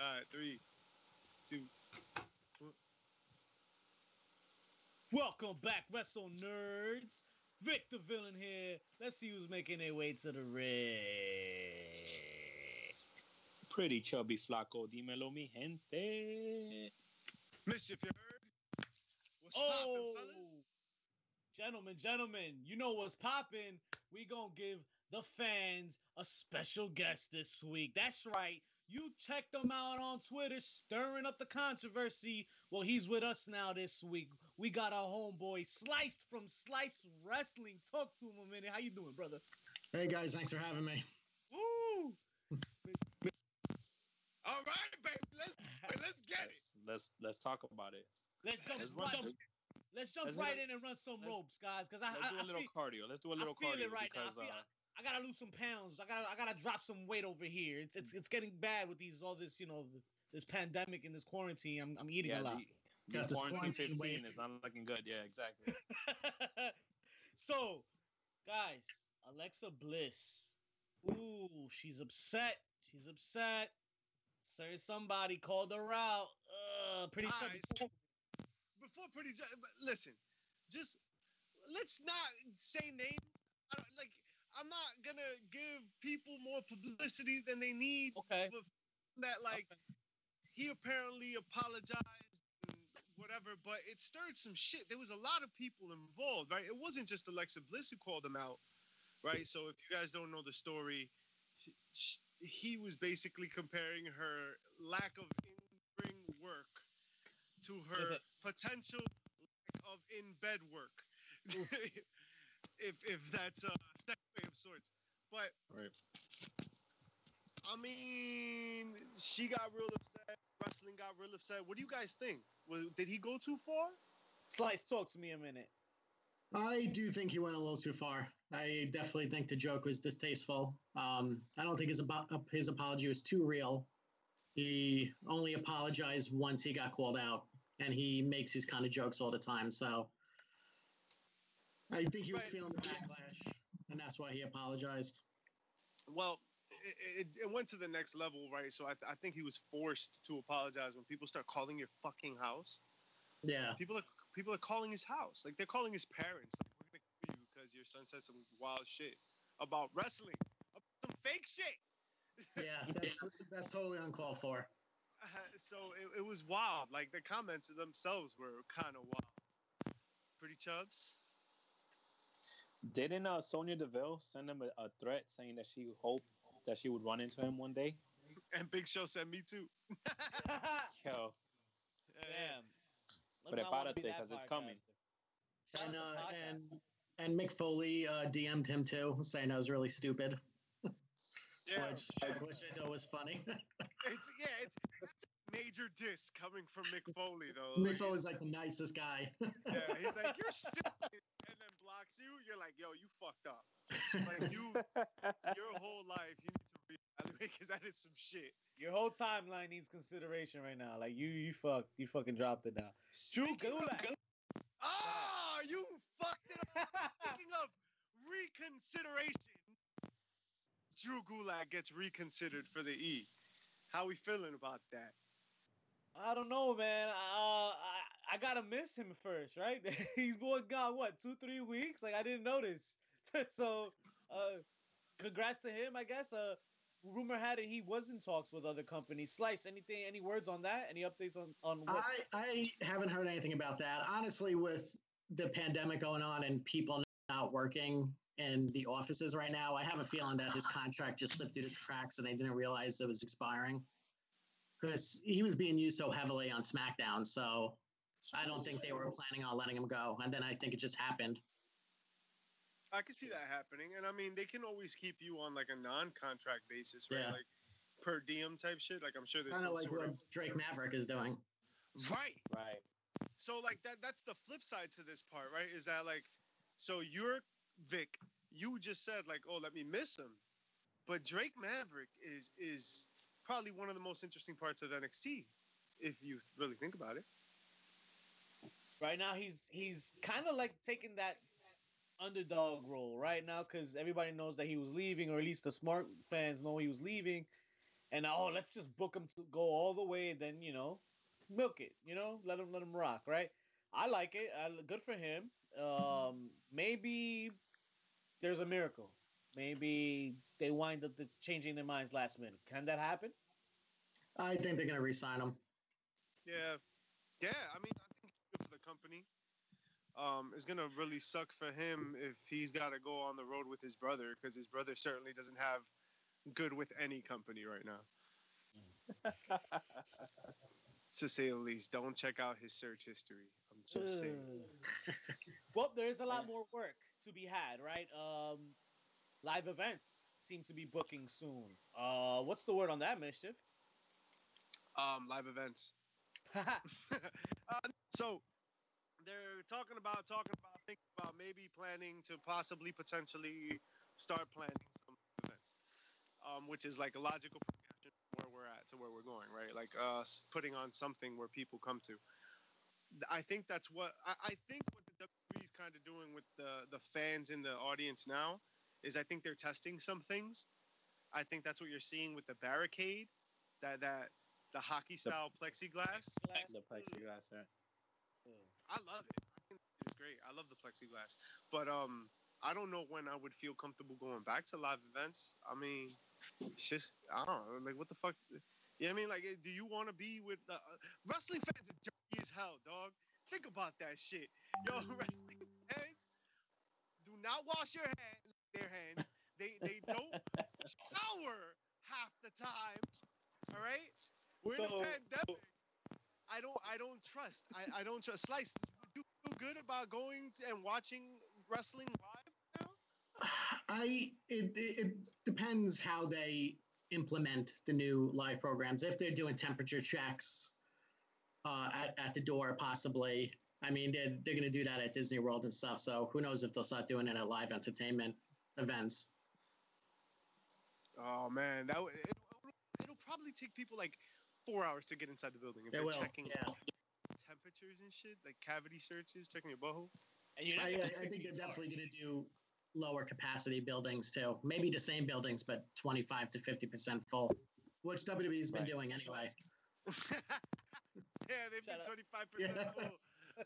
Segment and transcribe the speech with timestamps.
[0.00, 0.60] All right, three,
[1.48, 1.62] two.
[2.60, 2.72] one.
[5.12, 7.22] Welcome back, Wrestle Nerds.
[7.62, 8.76] Vic the villain here.
[9.00, 11.00] Let's see who's making their way to the ring.
[13.70, 16.92] Pretty chubby flaco, dímelo mi gente.
[17.66, 18.86] Mischief, you heard?
[19.42, 20.54] What's Oh, poppin', fellas?
[21.56, 23.80] gentlemen, gentlemen, you know what's popping.
[24.12, 24.78] We gonna give
[25.10, 27.92] the fans a special guest this week.
[27.94, 28.62] That's right.
[28.88, 32.46] You checked him out on Twitter, stirring up the controversy.
[32.70, 34.30] Well, he's with us now this week.
[34.56, 37.76] We got our homeboy Sliced from Slice Wrestling.
[37.92, 38.70] Talk to him a minute.
[38.72, 39.38] How you doing, brother?
[39.92, 41.04] Hey guys, thanks for having me.
[41.52, 42.12] Woo!
[44.48, 45.20] All right, baby.
[45.36, 45.54] Let's
[46.00, 46.56] let's get it.
[46.88, 48.06] Let's, let's let's talk about it.
[48.44, 49.34] Let's jump, Let's right, run-
[49.96, 51.88] let's jump let's right do- in and run some ropes, guys.
[51.88, 53.04] Because I, Let's I, do a I little feel- cardio.
[53.08, 54.22] Let's do a little I feel cardio it right now.
[54.22, 54.64] I, because feel, uh,
[54.98, 56.00] I gotta lose some pounds.
[56.00, 57.78] I gotta I gotta drop some weight over here.
[57.78, 59.84] It's it's it's getting bad with these all this you know
[60.34, 61.80] this pandemic and this quarantine.
[61.80, 62.56] I'm I'm eating yeah, a lot.
[62.58, 64.24] the, this this quarantine quarantine 15 weight.
[64.28, 65.02] is not looking good.
[65.06, 65.72] Yeah, exactly.
[67.36, 67.82] so,
[68.46, 68.82] guys,
[69.32, 70.50] Alexa Bliss.
[71.08, 72.56] Ooh, she's upset.
[72.90, 73.70] She's upset.
[74.56, 76.28] Sir, somebody called her out.
[76.50, 77.48] Uh, pretty All sure.
[77.48, 77.90] right, so-
[78.80, 80.12] Before pretty, ju- but listen,
[80.70, 80.98] just
[81.72, 83.22] let's not say names.
[83.72, 84.10] I don't, like,
[84.58, 88.12] I'm not gonna give people more publicity than they need.
[88.18, 88.50] Okay.
[89.18, 89.94] That, like, Okay.
[90.54, 92.76] he apparently apologized and
[93.16, 94.88] whatever, but it stirred some shit.
[94.88, 96.64] There was a lot of people involved, right?
[96.64, 98.58] It wasn't just Alexa Bliss who called him out,
[99.22, 99.46] right?
[99.46, 101.10] So if you guys don't know the story,
[102.40, 106.70] he was basically comparing her lack of in-ring work
[107.66, 111.04] to her potential lack of in-bed work.
[112.80, 114.90] if if that's a segue of sorts,
[115.30, 115.90] but right.
[117.70, 120.38] I mean, she got real upset.
[120.64, 121.58] Wrestling got real upset.
[121.66, 122.38] What do you guys think?
[122.68, 123.88] Was, did he go too far?
[124.48, 125.68] Slice, talk to me a minute.
[126.54, 128.26] I do think he went a little too far.
[128.52, 130.74] I definitely think the joke was distasteful.
[130.96, 133.84] Um, I don't think his abo- his apology was too real.
[134.54, 137.44] He only apologized once he got called out,
[137.80, 139.72] and he makes these kind of jokes all the time.
[139.72, 140.08] So
[141.92, 142.50] I think he was Right.
[142.52, 143.52] feeling the backlash,
[143.90, 145.20] and that's why he apologized.
[146.06, 146.38] Well,
[146.70, 148.72] it, it, it went to the next level, right?
[148.72, 152.36] So I, I think he was forced to apologize when people start calling your fucking
[152.36, 152.80] house.
[153.42, 154.02] Yeah, People are
[154.34, 156.54] people are calling his house, like they're calling his parents.
[156.60, 159.14] Like we're gonna kill you because your son said some wild shit
[159.60, 160.34] about wrestling,
[160.74, 161.78] about some fake shit.
[162.64, 163.18] yeah, that's
[163.50, 164.66] that's totally uncalled for.
[165.22, 166.88] Uh, so it, it was wild.
[166.92, 169.94] Like the comments themselves were kind of wild.
[170.40, 171.24] Pretty chubs.
[172.92, 176.26] Didn't uh, Sonya Deville send him a, a threat saying that she hoped
[176.66, 177.96] that she would run into him one day?
[178.58, 179.66] And Big Show said me too.
[181.04, 181.32] Yo,
[182.16, 182.22] Yeah.
[182.22, 182.64] Damn.
[183.44, 184.76] Let me not wanna Prepárate, be that 'cause it's coming.
[185.76, 185.86] podcaster.
[185.86, 186.14] And uh,
[186.48, 186.80] and
[187.18, 190.38] and Mick Foley uh, DM'd him too, saying I was really stupid,
[190.84, 191.90] Yeah.
[191.90, 192.06] which
[192.40, 193.42] which I thought was funny.
[194.06, 197.82] It's yeah, it's that's a major diss coming from Mick Foley though.
[197.82, 199.30] Mick Foley's like the nicest guy.
[199.40, 199.50] yeah,
[199.98, 201.20] he's like, You're stupid
[202.16, 203.64] and you, you're like, yo, you fucked up.
[204.26, 204.72] Like you
[205.56, 208.52] your whole life you need to reevaluate because that is some shit.
[208.78, 210.96] Your whole timeline needs consideration right now.
[211.00, 212.90] Like you, you fuck, you fucking dropped it now.
[213.34, 214.12] Drew Speaking of- Gulak.
[214.82, 215.84] Ah, you
[216.20, 216.88] fucked it up.
[217.24, 217.68] Speaking of
[218.28, 219.56] reconsideration,
[221.02, 223.26] Drew Gulak gets reconsidered for the E.
[223.88, 225.12] How we feeling about that?
[226.14, 227.08] I don't know, man.
[227.08, 227.97] Uh, I
[228.32, 229.80] I gotta miss him first, right?
[230.16, 232.02] He's boy gone what two, three weeks?
[232.02, 232.82] Like I didn't notice.
[233.56, 233.88] so,
[234.30, 234.60] uh,
[235.20, 236.32] congrats to him, I guess.
[236.32, 236.54] Uh,
[237.04, 239.32] rumor had it he was in talks with other companies.
[239.32, 240.88] Slice, anything, any words on that?
[240.90, 242.04] Any updates on on what?
[242.32, 244.00] I, I haven't heard anything about that.
[244.10, 244.94] Honestly, with
[245.30, 250.00] the pandemic going on and people not working in the offices right now, I have
[250.00, 253.08] a feeling that his contract just slipped through the cracks and they didn't realize it
[253.08, 253.82] was expiring.
[254.80, 257.26] Because he was being used so heavily on SmackDown.
[257.26, 257.74] So
[258.34, 260.16] I don't think they were planning on letting him go.
[260.22, 261.40] And then I think it just happened.
[262.92, 265.68] I can see that happening, and I mean they can always keep you on like
[265.68, 267.20] a non-contract basis, right?
[267.20, 267.32] Yeah.
[267.32, 267.48] Like
[268.00, 269.02] per diem type shit.
[269.02, 271.36] Like I'm sure there's Kind of some like sort what of Drake Maverick is doing.
[272.10, 272.38] right.
[272.54, 272.80] right.
[273.36, 275.68] So like that that's the flip side to this part, right?
[275.68, 276.24] Is that like
[276.76, 277.40] so you're
[277.86, 278.08] Vic,
[278.50, 280.32] you just said like, oh, let me miss him.
[281.06, 283.08] But Drake Maverick is is
[283.44, 285.44] probably one of the most interesting parts of NXT,
[286.00, 287.24] if you really think about it.
[289.00, 291.36] Right now, he's he's kind of like taking that
[292.20, 295.72] underdog role right now because everybody knows that he was leaving, or at least the
[295.72, 297.46] smart fans know he was leaving.
[298.12, 301.00] and oh, let's just book him to go all the way, and then you know,
[301.50, 301.92] milk it.
[302.04, 303.50] You know, let him let him rock, right?
[303.94, 304.50] I like it.
[304.58, 305.50] I, good for him.
[305.82, 307.50] Um, maybe
[308.42, 309.10] there's a miracle.
[309.56, 312.60] Maybe they wind up changing their minds last minute.
[312.68, 313.32] Can that happen?
[314.38, 315.56] I think they're going to re-sign him.
[316.46, 316.76] Yeah,
[317.40, 317.50] yeah.
[317.74, 319.26] I mean, I think it's good for the company.
[320.18, 323.66] Um, it's gonna really suck for him if he's got to go on the road
[323.68, 325.80] with his brother because his brother certainly doesn't have
[326.54, 328.00] good with any company right now.
[331.18, 333.46] to say the least, don't check out his search history.
[333.72, 334.36] I'm just saying.
[335.74, 338.08] well, there's a lot more work to be had, right?
[338.14, 338.58] Um,
[339.42, 340.18] live events
[340.48, 341.64] seem to be booking soon.
[341.98, 343.54] Uh, what's the word on that, mischief?
[344.98, 345.94] Um, live events.
[346.56, 348.40] uh, so
[349.28, 353.76] they're talking about talking about thinking about maybe planning to possibly potentially
[354.16, 355.14] start planning some
[355.44, 355.76] events,
[356.48, 359.52] um, which is like a logical progression to where we're at to where we're going,
[359.52, 359.76] right?
[359.76, 362.16] Like us putting on something where people come to.
[363.28, 366.48] I think that's what I, I think what the WWE is kind of doing with
[366.56, 368.60] the the fans in the audience now
[369.04, 370.66] is I think they're testing some things.
[371.34, 373.28] I think that's what you're seeing with the barricade,
[373.82, 374.32] that that
[374.72, 376.32] the hockey style the, plexiglass.
[376.72, 377.68] The plexiglass, right?
[378.90, 379.40] I love it.
[379.40, 379.74] I
[380.06, 380.38] it's great.
[380.48, 381.36] I love the plexiglass,
[381.70, 382.28] but um,
[382.62, 385.56] I don't know when I would feel comfortable going back to live events.
[385.68, 386.16] I mean,
[386.60, 387.84] it's just I don't know.
[387.84, 388.34] Like, what the fuck?
[388.48, 388.60] You know
[389.00, 389.28] what I mean?
[389.28, 390.80] Like, do you want to be with uh,
[391.28, 391.90] wrestling fans?
[391.90, 393.12] Are dirty as hell, dog.
[393.50, 394.48] Think about that shit.
[394.86, 395.60] Yo, wrestling
[395.92, 396.18] fans
[397.28, 398.56] do not wash your hands.
[398.72, 399.28] Their hands.
[399.60, 400.32] They they don't
[400.88, 401.58] shower
[402.08, 403.02] half the time.
[403.74, 404.08] All right.
[404.64, 405.60] We're so, in a pandemic.
[406.50, 407.66] I don't I don't trust.
[407.74, 408.46] I, I don't trust.
[408.46, 408.72] Slice,
[409.14, 411.22] do you feel good about going and watching
[411.70, 413.48] wrestling live now?
[413.88, 415.16] I it, it
[415.46, 416.76] depends how they
[417.10, 419.02] implement the new live programs.
[419.02, 420.72] If they're doing temperature checks
[421.64, 423.52] uh, at, at the door, possibly.
[423.80, 426.00] I mean, they're, they're going to do that at Disney World and stuff.
[426.00, 428.34] So who knows if they'll start doing it at live entertainment
[428.76, 429.28] events.
[431.16, 432.36] Oh man, that would, it,
[433.02, 434.18] it'll probably take people like
[434.68, 435.82] four hours to get inside the building.
[435.86, 436.12] If they are will.
[436.12, 436.72] checking yeah.
[437.48, 440.08] temperatures and shit, like cavity searches, checking your butthole.
[440.58, 442.44] I, I, think they're definitely going to do
[442.94, 444.56] lower capacity buildings too.
[444.64, 447.54] Maybe the same buildings, but 25 to 50% full,
[448.02, 448.90] which WWE's been right.
[448.90, 449.50] doing anyway.
[450.08, 452.04] yeah, they've Shout
[452.58, 452.90] been 25% yeah.
[452.96, 453.10] full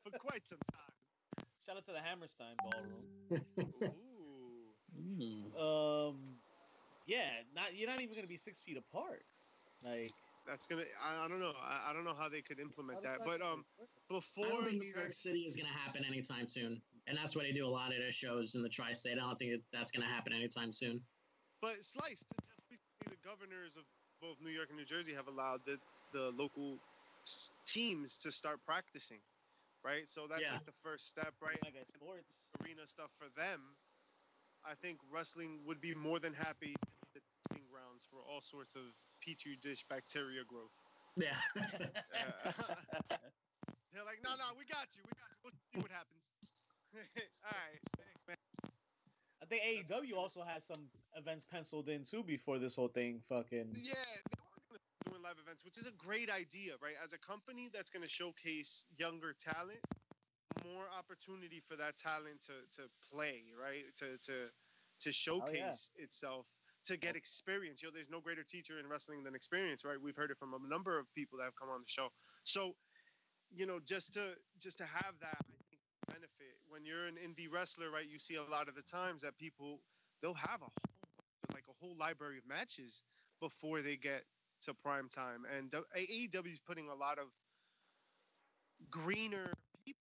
[0.04, 1.46] for quite some time.
[1.64, 3.44] Shout out to the Hammerstein Ballroom.
[5.18, 5.58] Ooh.
[5.58, 6.16] Um,
[7.06, 9.24] yeah, not you're not even going to be six feet apart.
[9.84, 10.10] Like
[10.46, 10.84] that's gonna.
[11.02, 11.52] I, I don't know.
[11.62, 13.18] I, I, don't know how they could implement that.
[13.24, 13.64] But um,
[14.08, 17.42] before I don't think New York City is gonna happen anytime soon, and that's why
[17.42, 19.18] they do a lot of their shows in the tri-state.
[19.18, 21.00] I don't think that's gonna happen anytime soon.
[21.60, 23.84] But sliced, just recently, the governors of
[24.20, 25.78] both New York and New Jersey have allowed the
[26.12, 26.78] the local
[27.66, 29.20] teams to start practicing,
[29.84, 30.08] right?
[30.08, 30.54] So that's yeah.
[30.54, 31.58] like the first step, right?
[31.64, 33.60] Like a sports arena stuff for them.
[34.64, 36.74] I think wrestling would be more than happy
[37.14, 38.82] the testing grounds for all sorts of
[39.24, 40.74] petri dish bacteria growth.
[41.16, 41.36] Yeah.
[43.92, 45.02] They're like, no, no, we got you.
[45.04, 45.38] We got you.
[45.44, 46.24] We'll see what happens.
[47.44, 47.80] All right.
[47.96, 48.36] Thanks, man.
[49.42, 53.68] I think AEW also has some events penciled in too before this whole thing fucking.
[53.74, 53.92] Yeah,
[54.30, 56.94] they are going to doing live events, which is a great idea, right?
[57.04, 59.80] As a company that's going to showcase younger talent,
[60.64, 63.84] more opportunity for that talent to to play, right?
[63.98, 64.48] To to
[65.00, 66.04] to showcase oh, yeah.
[66.04, 66.46] itself
[66.86, 67.82] to get experience.
[67.82, 70.00] You know, there's no greater teacher in wrestling than experience, right?
[70.00, 72.08] We've heard it from a number of people that have come on the show.
[72.44, 72.74] So,
[73.54, 77.52] you know, just to just to have that, I think benefit when you're an indie
[77.52, 78.06] wrestler, right?
[78.08, 79.80] You see a lot of the times that people
[80.22, 80.92] they'll have a whole
[81.54, 83.02] like a whole library of matches
[83.40, 84.22] before they get
[84.62, 87.26] to prime time, and AEW is putting a lot of
[88.90, 90.00] greener people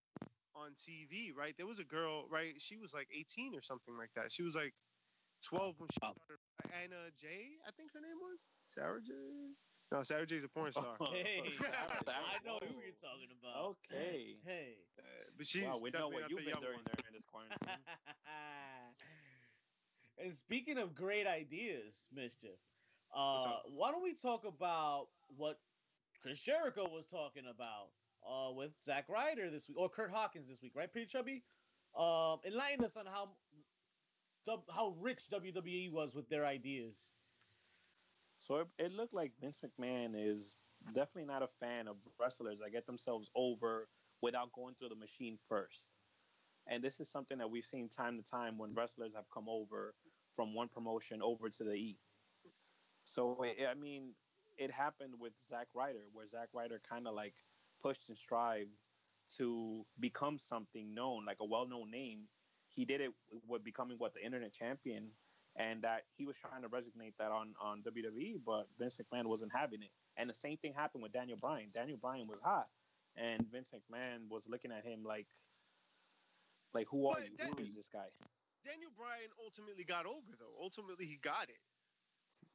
[0.56, 1.56] on TV, right?
[1.58, 2.54] There was a girl, right?
[2.60, 4.32] She was like 18 or something like that.
[4.32, 4.74] She was like
[5.46, 6.41] 12 when she started
[6.72, 9.14] Anna Jay, I think her name was Sarah J.
[9.92, 10.96] No, Sarah J's a porn star.
[11.12, 11.44] hey,
[12.08, 13.76] I know who you're talking about.
[13.92, 14.38] Okay.
[14.46, 14.76] Hey.
[14.98, 15.04] Uh,
[15.38, 17.60] but she's wow, we know what you've been doing there in this quarantine.
[20.24, 22.60] and speaking of great ideas, mischief,
[23.16, 25.60] uh, why don't we talk about what
[26.22, 27.90] Chris Jericho was talking about
[28.24, 30.92] uh, with Zack Ryder this week, or Kurt Hawkins this week, right?
[30.92, 31.44] Pretty chubby.
[32.00, 33.32] Um, enlighten us on how
[34.48, 37.14] how rich WWE was with their ideas.
[38.38, 40.58] So it, it looked like Vince McMahon is
[40.94, 43.88] definitely not a fan of wrestlers that get themselves over
[44.22, 45.92] without going through the machine first.
[46.68, 49.96] And this is something that we've seen time to time when wrestlers have come over
[50.36, 51.98] from one promotion over to the E.
[53.04, 54.14] So I mean,
[54.58, 57.34] it happened with Zack Ryder, where Zack Ryder kind of like
[57.82, 58.72] pushed and strived
[59.38, 62.28] to become something known, like a well-known name.
[62.74, 63.12] He did it
[63.48, 65.10] with becoming what the internet champion,
[65.58, 69.52] and that he was trying to resonate that on on WWE, but Vince McMahon wasn't
[69.54, 69.92] having it.
[70.18, 71.70] And the same thing happened with Daniel Bryan.
[71.74, 72.68] Daniel Bryan was hot,
[73.16, 75.28] and Vince McMahon was looking at him like,
[76.74, 77.38] like who are But you?
[77.38, 78.08] that- Who is this guy?
[78.64, 80.56] Daniel Bryan ultimately got over though.
[80.62, 81.60] Ultimately, he got it.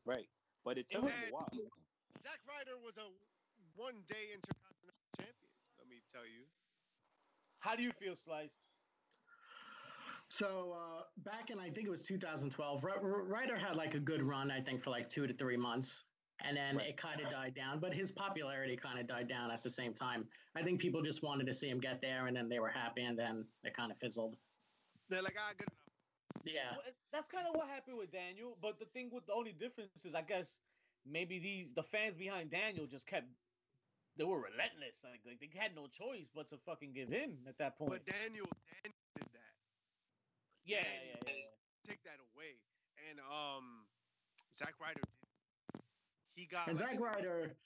[0.04, 0.28] Right.
[0.64, 1.48] But it took was- him a while.
[2.22, 3.06] Zack Ryder was a
[3.74, 5.52] one-day intercontinental champion.
[5.78, 6.46] Let me tell you.
[7.58, 8.56] How do you feel, Slice?
[10.28, 14.00] So uh, back in I think it was 2012, R- R- Ryder had like a
[14.00, 14.50] good run.
[14.50, 16.04] I think for like two to three months,
[16.42, 16.88] and then Right.
[16.88, 17.78] it kind of died down.
[17.80, 20.28] But his popularity kind of died down at the same time.
[20.56, 23.04] I think people just wanted to see him get there, and then they were happy,
[23.04, 24.36] and then it kind of fizzled.
[25.08, 26.44] They're like, ah, good enough.
[26.44, 28.56] Yeah, Well, that's kind of what happened with Daniel.
[28.60, 30.60] But the thing with the only difference is, I guess
[31.04, 33.26] maybe these the fans behind Daniel just kept
[34.16, 35.02] they were relentless.
[35.04, 37.90] Like, like they had no choice but to fucking give in at that point.
[37.90, 38.48] But Daniel, Daniel
[38.84, 39.05] did that.
[40.66, 41.88] Yeah, yeah, yeah, yeah.
[41.88, 42.58] Take that away.
[43.08, 43.86] And um,
[44.52, 45.82] Zack Ryder did.
[46.34, 46.68] He got.
[46.68, 47.56] and like, Zack Ryder.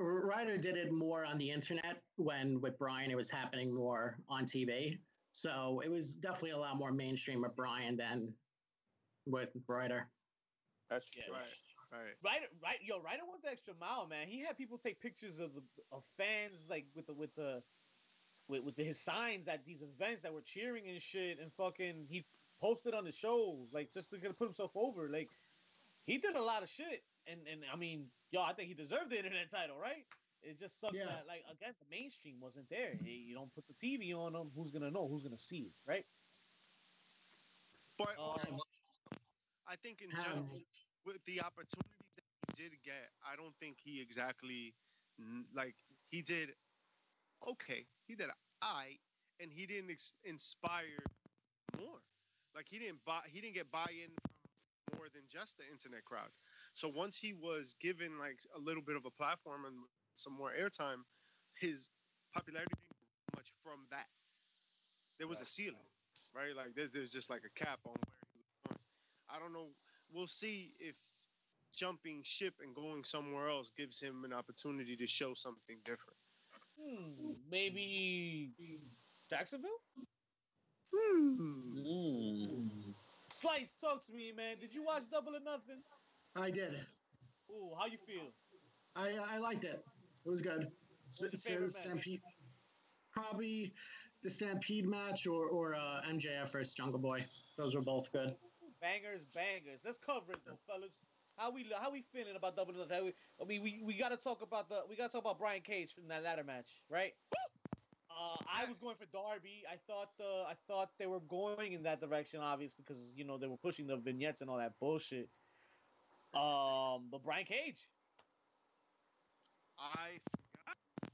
[0.00, 4.44] Ryder did it more on the internet when with Bryan it was happening more on
[4.44, 4.98] TV.
[5.32, 8.34] So it was definitely a lot more mainstream with Bryan than
[9.26, 10.08] with Ryder.
[10.88, 11.32] That's Yeah.
[11.32, 11.42] Right.
[11.90, 12.14] Right.
[12.22, 14.28] Ryder, right, yo, Ryder went the extra mile, man.
[14.28, 17.62] He had people take pictures of the of fans like with the with the
[18.48, 22.24] with, with his signs at these events that were cheering and shit, and fucking he
[22.60, 25.08] posted on the show like just to put himself over.
[25.08, 25.28] Like
[26.06, 29.10] he did a lot of shit, and and I mean, yo, I think he deserved
[29.10, 30.04] the internet title, right?
[30.42, 31.06] It just sucks Yeah.
[31.06, 32.94] that like again the mainstream wasn't there.
[32.94, 35.06] Hey, You don't put the TV on him, who's gonna know?
[35.08, 36.04] Who's gonna see it, right?
[37.98, 38.56] But Uh, also,
[39.66, 40.62] I think in Um, general,
[41.04, 42.24] with the opportunities that
[42.56, 44.72] he did get, I don't think he exactly
[45.52, 45.74] like
[46.10, 46.54] he did
[47.46, 47.86] okay.
[48.06, 48.28] He did
[48.62, 48.98] I,
[49.40, 51.04] and he didn't ex- inspire
[51.78, 52.00] more.
[52.54, 54.10] Like he didn't buy, he didn't get buy-in
[54.70, 56.30] from more than just the internet crowd.
[56.74, 59.76] So once he was given like a little bit of a platform and
[60.14, 61.02] some more airtime,
[61.60, 61.90] his
[62.34, 64.06] popularity didn't grow much from that.
[65.18, 65.88] There was a ceiling,
[66.34, 66.56] right?
[66.56, 68.80] Like there's there's just like a cap on where he was going.
[69.30, 69.68] I don't know.
[70.12, 70.96] We'll see if
[71.74, 76.17] jumping ship and going somewhere else gives him an opportunity to show something different.
[76.88, 78.52] Hmm, maybe
[79.28, 79.70] Jacksonville.
[80.94, 82.94] Mm.
[83.32, 84.58] Slice, talk to me, man.
[84.58, 85.82] Did you watch Double or Nothing?
[86.36, 86.74] I did.
[87.50, 88.32] Ooh, how you feel?
[88.96, 89.84] I I liked it.
[90.24, 90.70] It was good.
[91.18, 91.82] What's S- favorite match?
[91.82, 92.20] Stampede,
[93.12, 93.72] probably
[94.22, 97.24] the Stampede match or or uh, MJF versus Jungle Boy.
[97.56, 98.36] Those were both good.
[98.80, 99.80] Bangers, bangers.
[99.84, 100.92] Let's cover it though, fellas.
[101.38, 103.04] How we how we feeling about Double or Nothing?
[103.06, 105.38] We- I mean, we, we got to talk about the we got to talk about
[105.38, 107.14] Brian Cage from that ladder match, right?
[108.10, 109.62] Uh, I was going for Darby.
[109.70, 113.38] I thought the I thought they were going in that direction, obviously, because you know
[113.38, 115.28] they were pushing the vignettes and all that bullshit.
[116.34, 117.78] Um, but Brian Cage,
[119.78, 121.12] I forgot.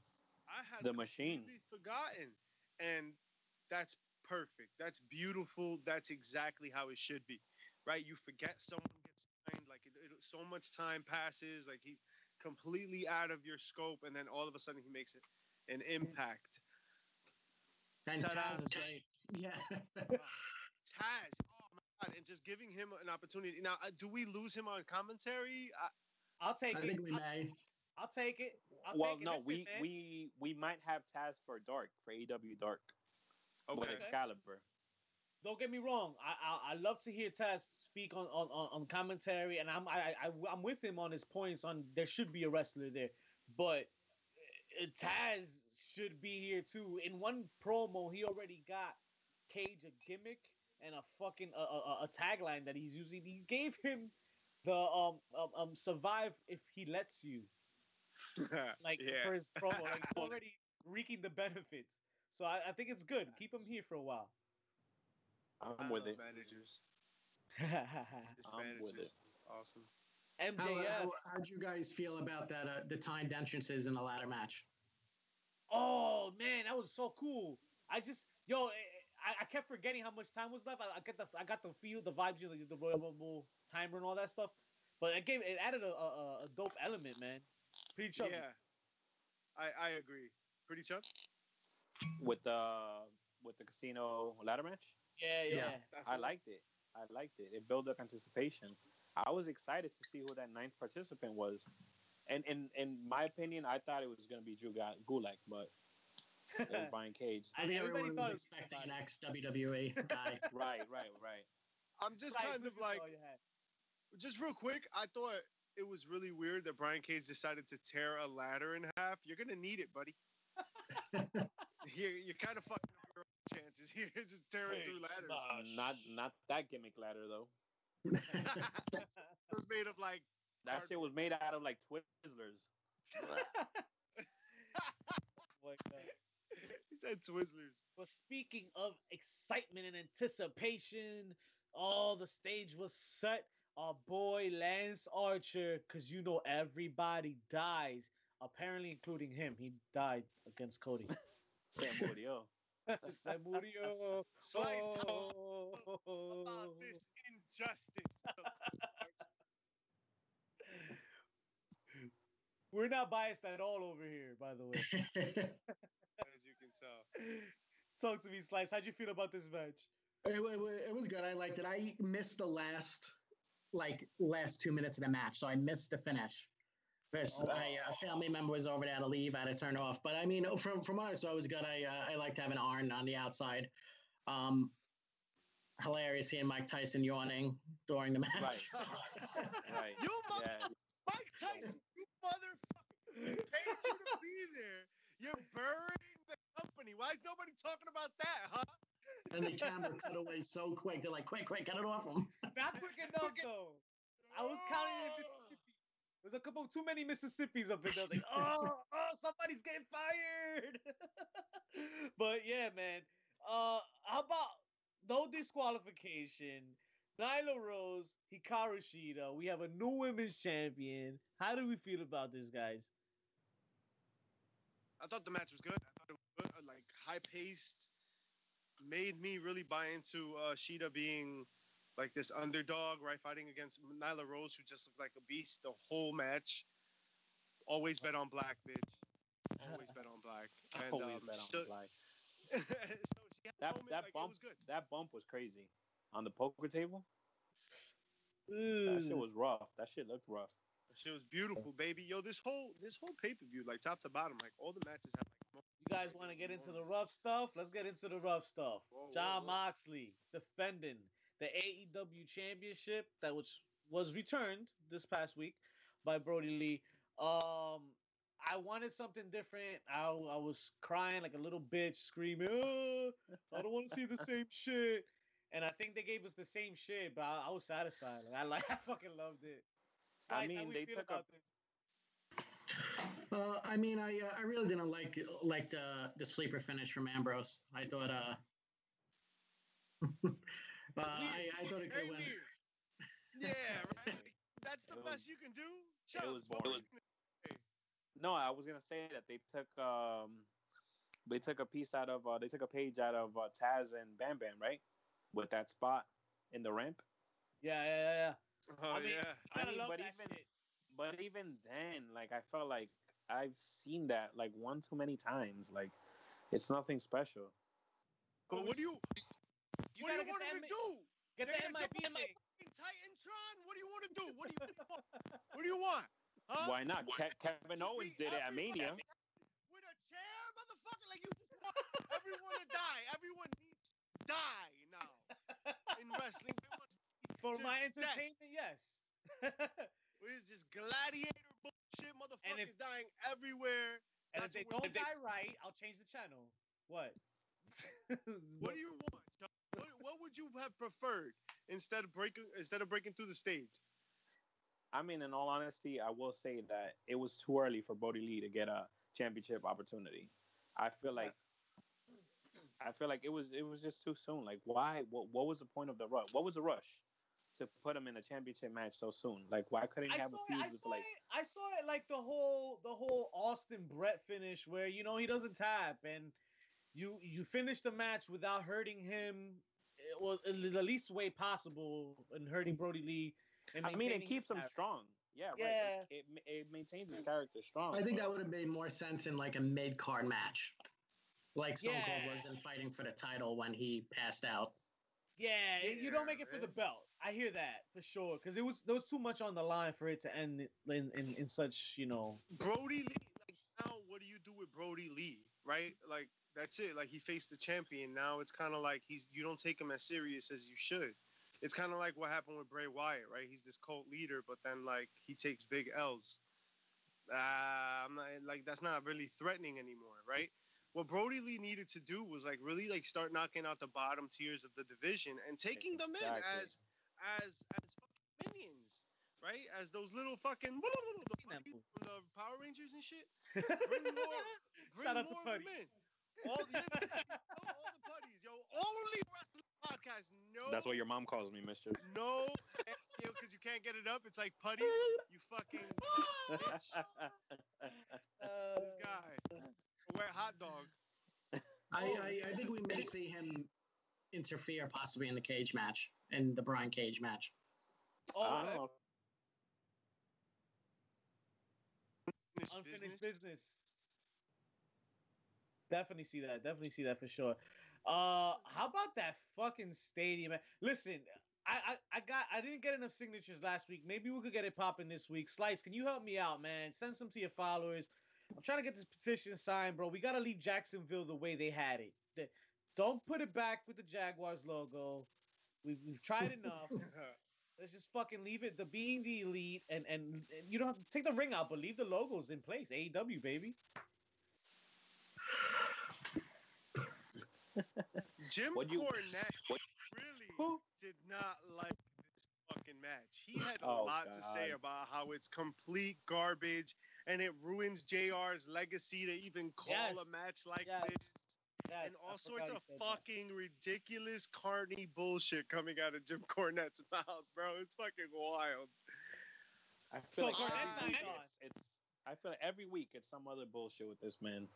[0.49, 1.45] I had The machine.
[1.45, 2.29] completely forgotten,
[2.79, 3.13] and
[3.69, 4.71] that's perfect.
[4.79, 5.77] That's beautiful.
[5.85, 7.39] That's exactly how it should be,
[7.85, 8.03] right?
[8.03, 12.01] You forget someone gets signed, like it, it, so much time passes, like he's
[12.41, 15.23] completely out of your scope, and then all of a sudden he makes it
[15.73, 16.61] an impact.
[18.07, 18.41] And Ta-da.
[18.41, 19.03] Taz is great.
[19.37, 19.49] Yeah.
[19.97, 23.57] Taz, oh my god, and just giving him an opportunity.
[23.61, 25.71] Now, uh, do we lose him on commentary?
[25.81, 25.87] I,
[26.41, 26.87] I'll take I it.
[26.87, 27.49] think we I'll, may.
[27.97, 28.53] I'll take it.
[28.85, 29.25] I'll well, take it.
[29.25, 29.81] no, Listen, we man.
[29.81, 32.81] we we might have Taz for Dark for AW Dark
[33.69, 33.95] with okay.
[33.95, 34.61] Excalibur.
[35.45, 36.15] Don't get me wrong.
[36.21, 40.15] I, I I love to hear Taz speak on on, on, commentary, and I'm I,
[40.21, 43.11] I I'm with him on his points on there should be a wrestler there,
[43.57, 43.85] but
[44.81, 45.47] uh, Taz
[45.95, 46.99] should be here too.
[47.05, 48.95] In one promo, he already got
[49.49, 50.39] Cage a gimmick
[50.81, 53.23] and a fucking a, a, a tagline that he's using.
[53.23, 54.11] He gave him
[54.65, 57.43] the um um, um survive if he lets you
[58.83, 59.23] like Yeah.
[59.25, 59.81] for his promo.
[59.81, 60.53] Like he's already
[60.85, 61.93] reaping the benefits.
[62.33, 63.35] So I, I think it's good.
[63.37, 64.29] Keep him here for a while.
[65.61, 66.17] I'm I with it.
[66.17, 66.81] managers.
[67.61, 67.69] I'm
[68.37, 69.15] with managers.
[69.49, 69.83] Awesome.
[70.57, 72.67] How, uh, how, how'd you guys feel about that?
[72.67, 74.65] Uh, the timed entrances in the ladder match.
[75.71, 77.59] Oh man, that was so cool.
[77.89, 80.81] I just yo, eh, eh, I, I kept forgetting how much time was left.
[80.81, 83.47] I, I get the I got the feel, the vibes, you know, the Royal Rumble
[83.71, 84.51] timer and all that stuff.
[85.01, 87.39] But it gave it added a, a, a dope element, man.
[87.95, 88.31] Pretty chubby.
[88.31, 88.51] Yeah,
[89.57, 90.29] I I agree.
[90.67, 91.05] Pretty chunk.
[92.21, 93.05] with the
[93.43, 94.83] with the casino ladder match.
[95.21, 95.55] Yeah, yeah.
[95.55, 96.01] Yeah.
[96.07, 96.61] I liked it.
[96.95, 97.49] I liked it.
[97.53, 98.75] It built up anticipation.
[99.15, 101.65] I was excited to see who that ninth participant was.
[102.29, 104.73] And in in my opinion, I thought it was gonna be Drew
[105.07, 105.69] Gulak, but
[106.59, 107.45] it was Brian Cage.
[107.57, 109.01] I think Everybody everyone was expecting an Brian.
[109.01, 110.39] ex WWE guy.
[110.53, 111.45] right, right, right.
[112.01, 114.19] I'm just Slice, kind of like, call you had?
[114.19, 114.87] just real quick.
[114.93, 115.35] I thought
[115.77, 119.17] it was really weird that Brian Cage decided to tear a ladder in half.
[119.25, 120.15] You're gonna need it, buddy.
[121.13, 122.94] you're, you're kind of fucking up your own
[123.53, 125.29] chances here, just tearing Hey, through ladders.
[125.29, 125.75] Smash.
[125.75, 127.47] Not not that gimmick ladder though.
[128.05, 128.21] it
[129.51, 130.21] was made of like
[130.65, 132.59] That shit was made out of like Twizzlers.
[135.63, 136.05] Like that.
[136.91, 137.73] he said Twizzlers.
[137.97, 141.35] But speaking of excitement and anticipation,
[141.73, 143.45] all the stage was set.
[143.77, 148.05] Our boy Lance Archer, because you know everybody dies,
[148.41, 149.55] apparently including him.
[149.57, 151.07] He died against Cody.
[151.71, 152.43] Sam Murillo.
[152.87, 154.23] Se murió.
[154.37, 155.73] Sliced Oh.
[155.97, 158.05] about this injustice.
[162.71, 164.75] We're not biased at all over here, by the way.
[165.15, 167.05] As you can tell.
[168.01, 168.69] Talk to me, Slice.
[168.71, 169.79] How'd you feel about this match?
[170.25, 171.23] It, wa- wa- it was good.
[171.23, 171.65] I liked it.
[171.65, 172.99] I missed the last,
[173.73, 176.47] like, last two minutes of the match, so I missed the finish.
[177.21, 177.51] Because Oh.
[177.53, 179.35] I, a family member was over there to leave.
[179.35, 179.99] I had to turn off.
[180.03, 181.63] But I mean, from from what I saw, it was good.
[181.63, 183.67] I uh, I liked having Arn on the outside.
[184.27, 184.71] Um,
[185.83, 187.55] hilarious seeing Mike Tyson yawning
[187.87, 188.41] during the match.
[188.41, 188.63] Right.
[189.75, 189.95] Right.
[190.01, 190.67] You mother- Yeah.
[191.07, 193.35] Mike Tyson, you motherfucker.
[193.35, 194.81] Paid you to be there.
[195.19, 196.91] You're burying the company.
[196.95, 198.63] Why is nobody talking about that, huh?
[199.35, 201.01] and the camera cut away so quick.
[201.03, 202.27] They're like, quick, quick, cut it off him.
[202.57, 203.75] Not quick enough, though.
[204.37, 205.44] I was counting in Mississippi.
[206.25, 208.07] There's a couple too many Mississippis up in there.
[208.11, 210.79] Like, oh, oh, somebody's getting fired.
[212.17, 213.01] but yeah, man.
[213.47, 214.57] Uh, how about
[215.07, 216.73] no disqualification?
[217.21, 219.35] Nyla Rose, Hikaru Shida.
[219.35, 221.19] We have a new women's champion.
[221.39, 222.81] How do we feel about this, guys?
[225.01, 225.73] I thought the match was good.
[225.73, 227.89] I thought it was good, uh, like high paced.
[228.87, 231.45] Made me really buy into uh, Shida being
[231.97, 233.19] like this underdog, right?
[233.21, 236.65] Fighting against Nyla Rose, who just looked like a beast the whole match.
[237.67, 238.83] Always bet on black, bitch.
[239.71, 240.49] Always bet on black.
[240.75, 241.89] And, Always um, bet on so- black.
[242.53, 242.59] so
[243.41, 244.57] she had a That moment, that like, bump It was good.
[244.67, 245.65] that bump was crazy.
[246.13, 247.03] On the poker table,
[248.45, 249.17] that shit Ooh.
[249.17, 249.67] was rough.
[249.77, 250.49] That shit looked rough.
[250.93, 252.03] She was beautiful, baby.
[252.07, 254.85] Yo, this whole this whole pay per view, like top to bottom, like all the
[254.85, 255.63] matches have like.
[255.89, 257.49] You guys want to get into the rough stuff?
[257.55, 258.81] Let's get into the rough stuff.
[258.91, 259.47] Whoa, whoa, John whoa.
[259.47, 260.97] Moxley defending
[261.39, 265.55] the AEW championship that was was returned this past week
[266.03, 266.81] by Brodie Lee.
[267.19, 267.81] Um,
[268.47, 269.79] I wanted something different.
[269.93, 273.11] I, I was crying like a little bitch, screaming, "Oh,
[273.57, 275.05] I don't want to see the same shit.
[275.53, 278.21] And I think they gave us the same shit, but I, I was satisfied.
[278.29, 279.63] Like, I like, I fucking loved it.
[280.29, 281.41] I mean, they feel took a- this?
[283.31, 287.07] Uh, I mean, I uh, I really didn't like like the the sleeper finish from
[287.07, 287.61] Ambrose.
[287.75, 288.35] I thought uh,
[290.97, 292.17] uh I, I thought it Very could win.
[292.19, 292.47] weird.
[293.41, 293.49] Yeah,
[294.07, 294.15] right.
[294.63, 295.67] That's the It best was- you can do.
[296.23, 296.81] it was boring.
[298.21, 300.31] No, I was gonna say that they took um
[301.27, 303.93] they took a piece out of uh, they took a page out of uh, Taz
[303.93, 304.79] and Bam Bam, right?
[305.33, 306.03] With that spot
[306.53, 307.01] in the ramp.
[307.61, 308.33] Yeah, yeah, yeah, yeah.
[308.83, 309.33] Oh I mean, yeah.
[309.53, 310.45] I Gotta mean, love but that even shit.
[310.97, 312.89] but even then, like I felt like
[313.29, 315.69] I've seen that like one too many times.
[315.73, 315.91] Like
[316.51, 317.51] it's nothing special.
[318.49, 318.95] But what do you
[319.95, 320.83] You what do you want him to do?
[321.37, 323.55] Get They're the gonna jump MIP on my fucking Titantron?
[323.67, 324.25] What do you want to do?
[324.39, 325.03] What do you, what do you want?
[325.51, 326.07] What do you want?
[326.47, 326.65] Huh?
[326.71, 327.03] Why not?
[327.09, 328.93] Ke- Kevin Owens did it at Mania.
[329.73, 331.07] With a chair, motherfucker?
[331.11, 331.75] Like you just want
[332.15, 333.01] everyone to die.
[333.17, 335.09] Everyone needs to die now
[335.99, 336.55] in wrestling.
[336.55, 337.91] They want to be For my dead.
[337.97, 338.77] entertainment, yes.
[340.23, 342.13] What is this gladiator bullshit?
[342.15, 343.99] Motherfuckers if- dying everywhere.
[344.33, 346.47] and That's if they don't die right, I'll change the channel.
[346.87, 347.11] What?
[348.61, 349.25] What do you want?
[349.75, 349.85] Chuck?
[349.99, 351.33] What, what would you have preferred
[351.69, 353.81] instead of breaking instead of breaking through the stage?
[354.93, 358.21] I mean, in all honesty, I will say that it was too early for Brodie
[358.21, 360.29] Lee to get a championship opportunity.
[360.77, 361.33] I feel like
[362.81, 364.45] I feel like it was it was just too soon.
[364.45, 365.03] Like, why?
[365.09, 366.27] What, what was the point of the rush?
[366.31, 366.97] What was the rush
[367.57, 369.43] to put him in a championship match so soon?
[369.49, 370.99] Like, why couldn't he have saw, a it, feud I, with saw like?
[370.99, 375.17] it, I saw it like the whole the whole Austin Brett finish where you know
[375.17, 376.31] he doesn't tap and
[376.95, 379.35] you you finish the match without hurting him
[379.99, 383.35] eh, well in the least way possible and hurting Brodie Lee.
[383.75, 385.01] And I mean, it keeps him strong.
[385.35, 385.57] Yeah, right.
[385.59, 386.01] Yeah.
[386.09, 387.95] It, it, it maintains his character strong.
[387.95, 390.73] I think that would have made more sense in like a mid card match,
[391.55, 392.23] like Stone Yeah.
[392.23, 394.71] Cold was in fighting for the title when he passed out.
[395.37, 397.03] Yeah, you don't make it for the belt.
[397.21, 399.93] I hear that for sure because it was there was too much on the line
[399.97, 402.39] for it to end in in, in such you know.
[402.51, 405.93] Brodie Lee, like now, what do you do with Brody Lee, right?
[406.09, 406.95] Like that's it.
[406.95, 408.13] Like he faced the champion.
[408.13, 411.13] Now it's kind of like he's you don't take him as serious as you should.
[411.61, 413.47] It's kind of like what happened with Bray Wyatt, right?
[413.49, 416.39] He's this cult leader, but then like he takes big L's.
[417.31, 420.49] Uh, I'm not like that's not really threatening anymore, right?
[420.93, 424.29] What Brodie Lee needed to do was like really like start knocking out the bottom
[424.31, 426.79] tiers of the division and taking them in as as
[427.41, 428.07] as fucking
[428.45, 429.03] minions,
[429.43, 429.65] right?
[429.81, 431.85] As those little fucking the seen that puppies movie.
[431.97, 433.27] from the Power Rangers and shit.
[433.53, 434.39] Bring more,
[434.95, 435.57] bring Shout out to more
[436.45, 436.61] Putty.
[436.61, 437.09] of them in.
[437.09, 438.51] All, yeah, all, all the putties, yo.
[438.77, 440.29] Only wrestling podcast.
[440.53, 441.91] No, That's what your mom calls me, Mister.
[442.15, 442.47] no,
[443.19, 444.21] because you can't get it up.
[444.25, 444.83] It's like putty.
[445.31, 445.85] You fucking
[446.51, 446.93] bitch.
[448.41, 449.57] Uh, This guy.
[450.15, 450.85] Wet hot dog.
[451.93, 453.65] I, I, I think we may see him
[454.33, 457.51] interfere possibly in the cage match, in the Brian Cage match.
[458.35, 458.89] Oh, I don't know.
[462.57, 463.21] Finished unfinished business.
[463.39, 463.59] business.
[465.89, 466.63] Definitely see that.
[466.63, 467.55] Definitely see that for sure.
[468.05, 470.53] Uh, how about that fucking stadium?
[470.81, 471.19] Listen,
[471.67, 474.03] I, I I got I didn't get enough signatures last week.
[474.07, 475.49] Maybe we could get it popping this week.
[475.49, 476.91] Slice, can you help me out, man?
[476.91, 478.07] Send some to your followers.
[478.55, 480.07] I'm trying to get this petition signed, bro.
[480.07, 482.49] We gotta leave Jacksonville the way they had it.
[482.95, 485.25] Don't put it back with the Jaguars logo.
[485.83, 486.89] We've, we've tried enough.
[487.79, 488.77] Let's just fucking leave it.
[488.77, 491.69] The being the elite, and, and and you don't have to take the ring out,
[491.69, 492.87] but leave the logos in place.
[492.89, 493.75] AEW baby.
[498.51, 499.81] Jim What you- Cornette what-
[500.13, 500.81] really Who?
[501.01, 503.43] did not like this fucking match.
[503.45, 506.95] He had a Oh, lot to say about how it's complete garbage
[507.27, 511.03] and it ruins JR's legacy to even call a match like Yes.
[511.09, 511.33] this.
[511.89, 513.05] Yes, and I all sorts of he said that.
[513.05, 517.75] fucking ridiculous carny bullshit coming out of Jim Cornette's mouth, bro.
[517.77, 518.89] It's fucking wild.
[520.11, 521.17] I So like Cornette's every week
[521.61, 521.85] it's, it's.
[522.27, 524.67] I feel like every week it's some other bullshit with this man.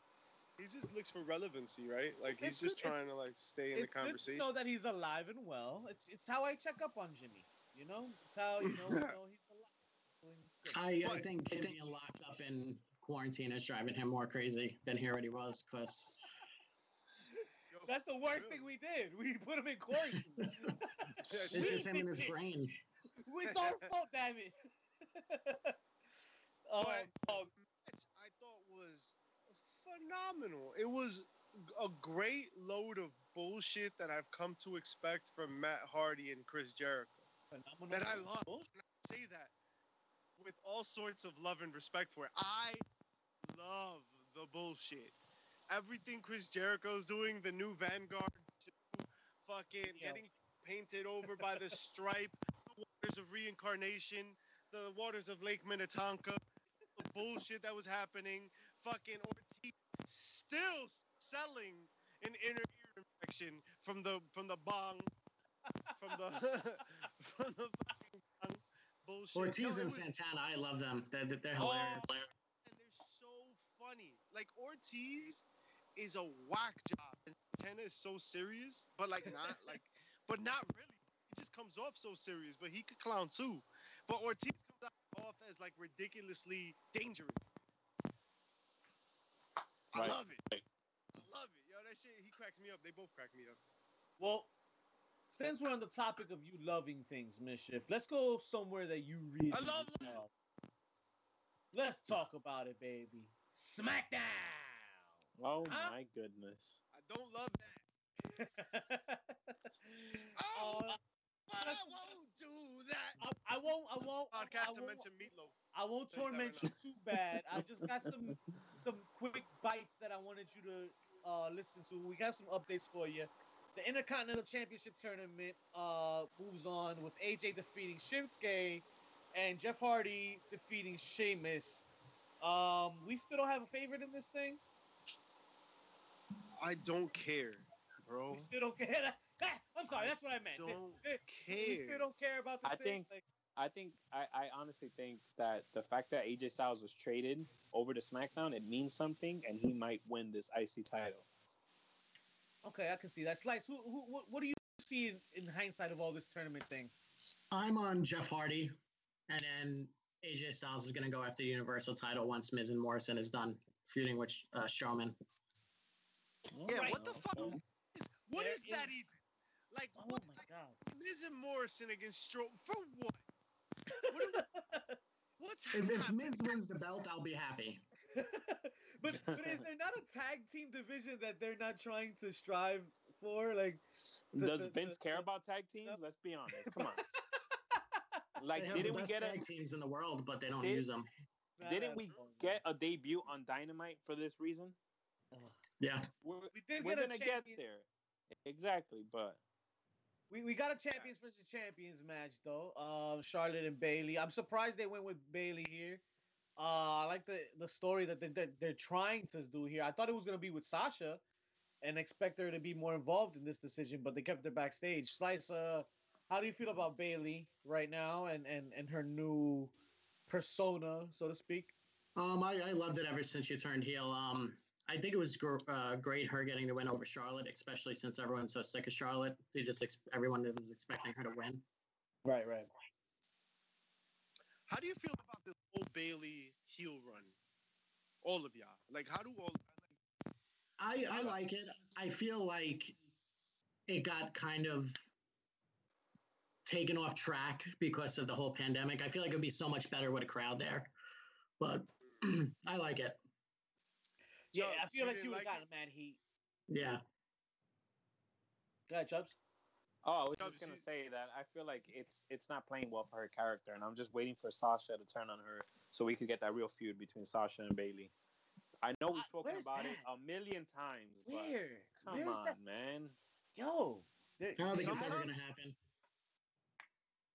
[0.60, 2.12] He just looks for relevancy, right?
[2.22, 4.38] Like he's It's just good- trying to like stay in the It's good to conversation.
[4.40, 5.86] know that he's alive and well.
[5.90, 7.44] It's it's how I check up on Jimmy.
[7.76, 9.80] You know, it's how you know, you know he's alive.
[10.22, 10.76] Good.
[10.76, 15.08] I, I think getting locked up in quarantine is driving him more crazy than he
[15.08, 15.64] already was.
[15.72, 16.06] Because
[17.88, 18.58] That's the worst really.
[18.58, 19.16] thing we did.
[19.18, 20.24] We put him in quarantine.
[21.20, 22.68] It's just him in his brain.
[23.44, 24.54] it's our fault, damn it.
[26.72, 27.48] oh, But- dog.
[27.88, 29.16] match I thought was
[29.94, 30.74] phenomenal.
[30.80, 31.24] It was
[31.84, 36.74] a great load of bullshit that I've come to expect from Matt Hardy and Chris
[36.74, 37.10] Jericho.
[37.50, 38.00] Phenomenal.
[38.00, 38.44] That I love.
[38.46, 38.62] Bull-
[39.08, 39.48] Say that
[40.46, 42.32] with all sorts of love and respect for it.
[42.38, 42.74] I
[43.58, 44.02] love
[44.36, 45.12] the bullshit.
[45.72, 48.32] Everything Chris Jericho's doing, the new Vanguard,
[49.48, 50.08] fucking Yeah.
[50.10, 50.30] getting
[50.66, 52.32] painted over by the stripe,
[52.78, 54.26] the waters of reincarnation,
[54.72, 56.38] the waters of Lake Minnetonka,
[56.98, 58.50] the bullshit that was happening,
[58.84, 59.18] fucking
[60.10, 61.76] still selling
[62.24, 65.00] an inner ear infection from the from the bong,
[66.00, 66.32] from the
[67.22, 68.56] from the fucking bong
[69.08, 69.36] bullshit.
[69.36, 71.04] No, Ortiz it and was- Santana, I love them.
[71.12, 72.04] They're, they're Oh, hilarious.
[72.68, 73.32] and they're so
[73.80, 74.14] funny.
[74.34, 75.44] Like Ortiz
[75.98, 79.82] is a whack job, and Santana is so serious, but like not like,
[80.28, 80.96] but not really.
[81.36, 83.62] He just comes off so serious, but he could clown too.
[84.08, 84.92] But Ortiz comes
[85.28, 87.30] off as like ridiculously dangerous.
[89.94, 90.10] I Right.
[90.10, 90.40] love it.
[90.52, 91.62] I love it.
[91.70, 92.12] Yo, that shit.
[92.24, 92.80] He cracks me up.
[92.84, 93.58] They both crack me up.
[94.20, 94.46] Well,
[95.30, 99.18] since we're on the topic of you loving things, Mischief, let's go somewhere that you
[99.32, 100.30] really I love love.
[101.74, 103.28] Let's talk about it, baby.
[103.58, 104.20] SmackDown.
[105.44, 105.90] Oh Huh?
[105.92, 106.78] my goodness.
[106.94, 107.50] I don't love
[108.38, 108.50] that.
[110.62, 111.09] Oh, Uh, but
[111.52, 112.54] I won't do
[112.90, 113.12] that.
[113.22, 113.86] I, I won't.
[113.92, 114.30] I won't.
[114.34, 115.50] I, Podcast to mention Meatloaf.
[115.76, 117.42] I won't torment you too bad.
[117.52, 118.36] I just got some
[118.84, 122.00] some quick bites that I wanted you to uh, listen to.
[122.08, 123.26] We got some updates for you.
[123.76, 128.82] The Intercontinental Championship tournament uh, moves on with AJ defeating Shinsuke
[129.36, 131.86] and Jeff Hardy defeating Sheamus.
[132.44, 134.58] Um, we still don't have a favorite in this thing.
[136.64, 137.52] I don't care,
[138.08, 138.34] bro.
[138.34, 139.14] We still don't care.
[139.80, 140.58] I'm sorry, that's what I meant.
[140.58, 140.70] Don't
[141.48, 141.98] We still care.
[141.98, 142.86] don't care about this I thing.
[142.86, 143.24] think- Like,
[143.58, 147.94] I think I, I honestly think that the fact that AJ Styles was traded over
[147.94, 151.20] to SmackDown it means something, and he might win this IC title.
[152.68, 153.38] okay, I can see that.
[153.40, 153.64] Slice.
[153.68, 156.90] Who, who, what, what do you see in, in hindsight of all this tournament thing?
[157.52, 158.70] I'm on Jeff Hardy,
[159.30, 159.88] and then
[160.26, 163.30] AJ Styles is going to go after the Universal title once Miz and Morrison is
[163.30, 163.56] done
[163.88, 165.14] feuding with uh, Strowman.
[166.70, 166.92] Yeah, Right.
[166.92, 167.38] what the fuck?
[167.96, 169.19] is- What There is that is- even?
[169.76, 170.22] Like Oh what?
[170.26, 170.96] my Like, god.
[170.98, 173.16] Miz and Morrison against Strowman for what?
[174.14, 174.96] what we-
[175.40, 176.12] what's If, if?
[176.12, 177.80] Miz wins the belt, I'll be happy.
[179.02, 182.82] but but is there not a tag team division that they're not trying to strive
[183.22, 183.54] for?
[183.54, 183.78] Like,
[184.34, 185.92] to- Does to- Vince to- care to- about tag teams?
[186.02, 186.74] Let's be honest.
[186.76, 186.94] Come on.
[188.42, 190.50] They Like, have didn't we best get a tag teams in the world, but they
[190.50, 191.04] don't Did- use them.
[191.60, 192.32] Nah, didn't we fine.
[192.42, 194.74] get a debut on Dynamite for this reason?
[195.82, 196.00] Yeah.
[196.24, 197.84] We're, We did we're get gonna get there.
[198.46, 199.36] Exactly, but
[200.32, 202.72] We, we got a champions versus champions match though.
[202.78, 204.20] Uh, Charlotte and Bayley.
[204.20, 206.00] I'm surprised they went with Bayley here.
[206.58, 209.84] Uh, I like the the story that they, that they're trying to do here.
[209.84, 211.18] I thought it was gonna be with Sasha,
[211.84, 215.16] and expect her to be more involved in this decision, but they kept her backstage.
[215.16, 215.84] Slice, uh,
[216.30, 219.70] how do you feel about Bayley right now and and and her new
[220.30, 221.66] persona, so to speak?
[222.18, 224.12] Um, I, I loved it ever since she turned heel.
[224.12, 224.54] Um,
[224.90, 228.18] I think it was gr- uh, great her getting the win over Charlotte, especially since
[228.18, 229.36] everyone's so sick of Charlotte.
[229.54, 231.62] They just ex- everyone was expecting her to win.
[232.26, 232.68] Right, right.
[234.66, 237.24] How do you feel about this whole Bayley heel run?
[238.24, 238.68] All of y'all.
[238.92, 239.54] Like, how do all?
[240.26, 240.36] Like,
[240.80, 241.66] I I like it.
[241.98, 242.84] I feel like
[243.88, 244.92] it got kind of
[246.66, 249.02] taken off track because of the whole pandemic.
[249.04, 250.84] I feel like it'd be so much better with a crowd there,
[251.60, 251.82] but
[252.68, 253.18] I like it.
[254.54, 256.16] Yeah, Chubbs, I feel like she didn't would have like gotten mad heat.
[256.68, 256.98] Yeah.
[258.90, 259.36] Go ahead, Chubbs.
[260.06, 262.66] oh, I was Chubbs, just gonna you- say that I feel like it's it's not
[262.66, 265.62] playing well for her character, and I'm just waiting for Sasha to turn on her
[265.92, 268.10] so we could get that real feud between Sasha and Bayley.
[268.82, 271.70] I know we've Uh, spoken where's about it a million times, but Where?
[272.06, 272.60] come Where's on, that?
[272.64, 273.10] man.
[273.56, 274.04] Yo.
[274.40, 275.76] there- I don't think it's ever gonna happen.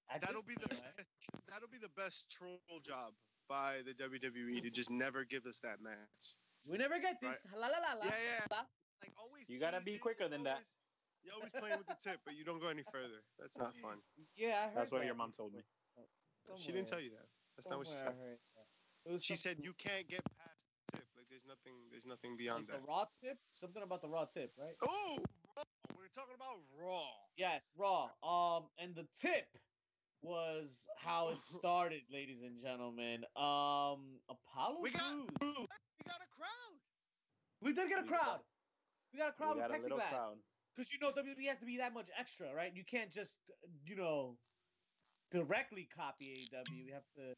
[0.09, 1.07] at That'll be the right?
[1.48, 3.12] that'll be the best troll job
[3.46, 6.37] by the WWE to just never give us that match.
[6.66, 7.38] We never get this.
[7.53, 8.05] La la la la.
[8.05, 8.46] Yeah, yeah.
[8.50, 8.64] la.
[9.03, 9.48] Like always.
[9.48, 10.64] You gotta be quicker than that.
[11.24, 13.24] You're always playing with the tip, but you don't go any further.
[13.40, 13.96] That's not fun.
[14.37, 15.61] Yeah, I heard That's what that your mom told me.
[15.61, 16.57] before.
[16.57, 17.24] She didn't tell you that.
[17.57, 18.20] That's not what she somewhere said.
[18.20, 18.68] I heard that.
[19.09, 21.07] It was She said you can't get past the tip.
[21.16, 21.72] Like there's nothing.
[21.90, 22.88] There's nothing like beyond the that.
[22.88, 23.37] raw tip.
[23.57, 24.77] Something about the raw tip, right?
[24.85, 25.16] Oh,
[25.57, 25.64] raw.
[25.96, 27.09] we're talking about raw.
[27.37, 28.12] Yes, raw.
[28.20, 29.48] Um, and the tip
[30.25, 33.25] was how it started, ladies and gentlemen.
[33.37, 35.03] Um, Apollo We got-
[35.39, 35.57] Crews.
[36.05, 36.77] We got a crowd.
[37.63, 38.41] We did get a We got- crowd.
[39.13, 40.37] We got a crowd we got with little plexiglass.
[40.75, 42.75] Because you know WWE has to be that much extra, right?
[42.75, 43.33] You can't just,
[43.87, 44.37] you know,
[45.31, 46.85] directly copy AEW.
[46.85, 47.33] We have to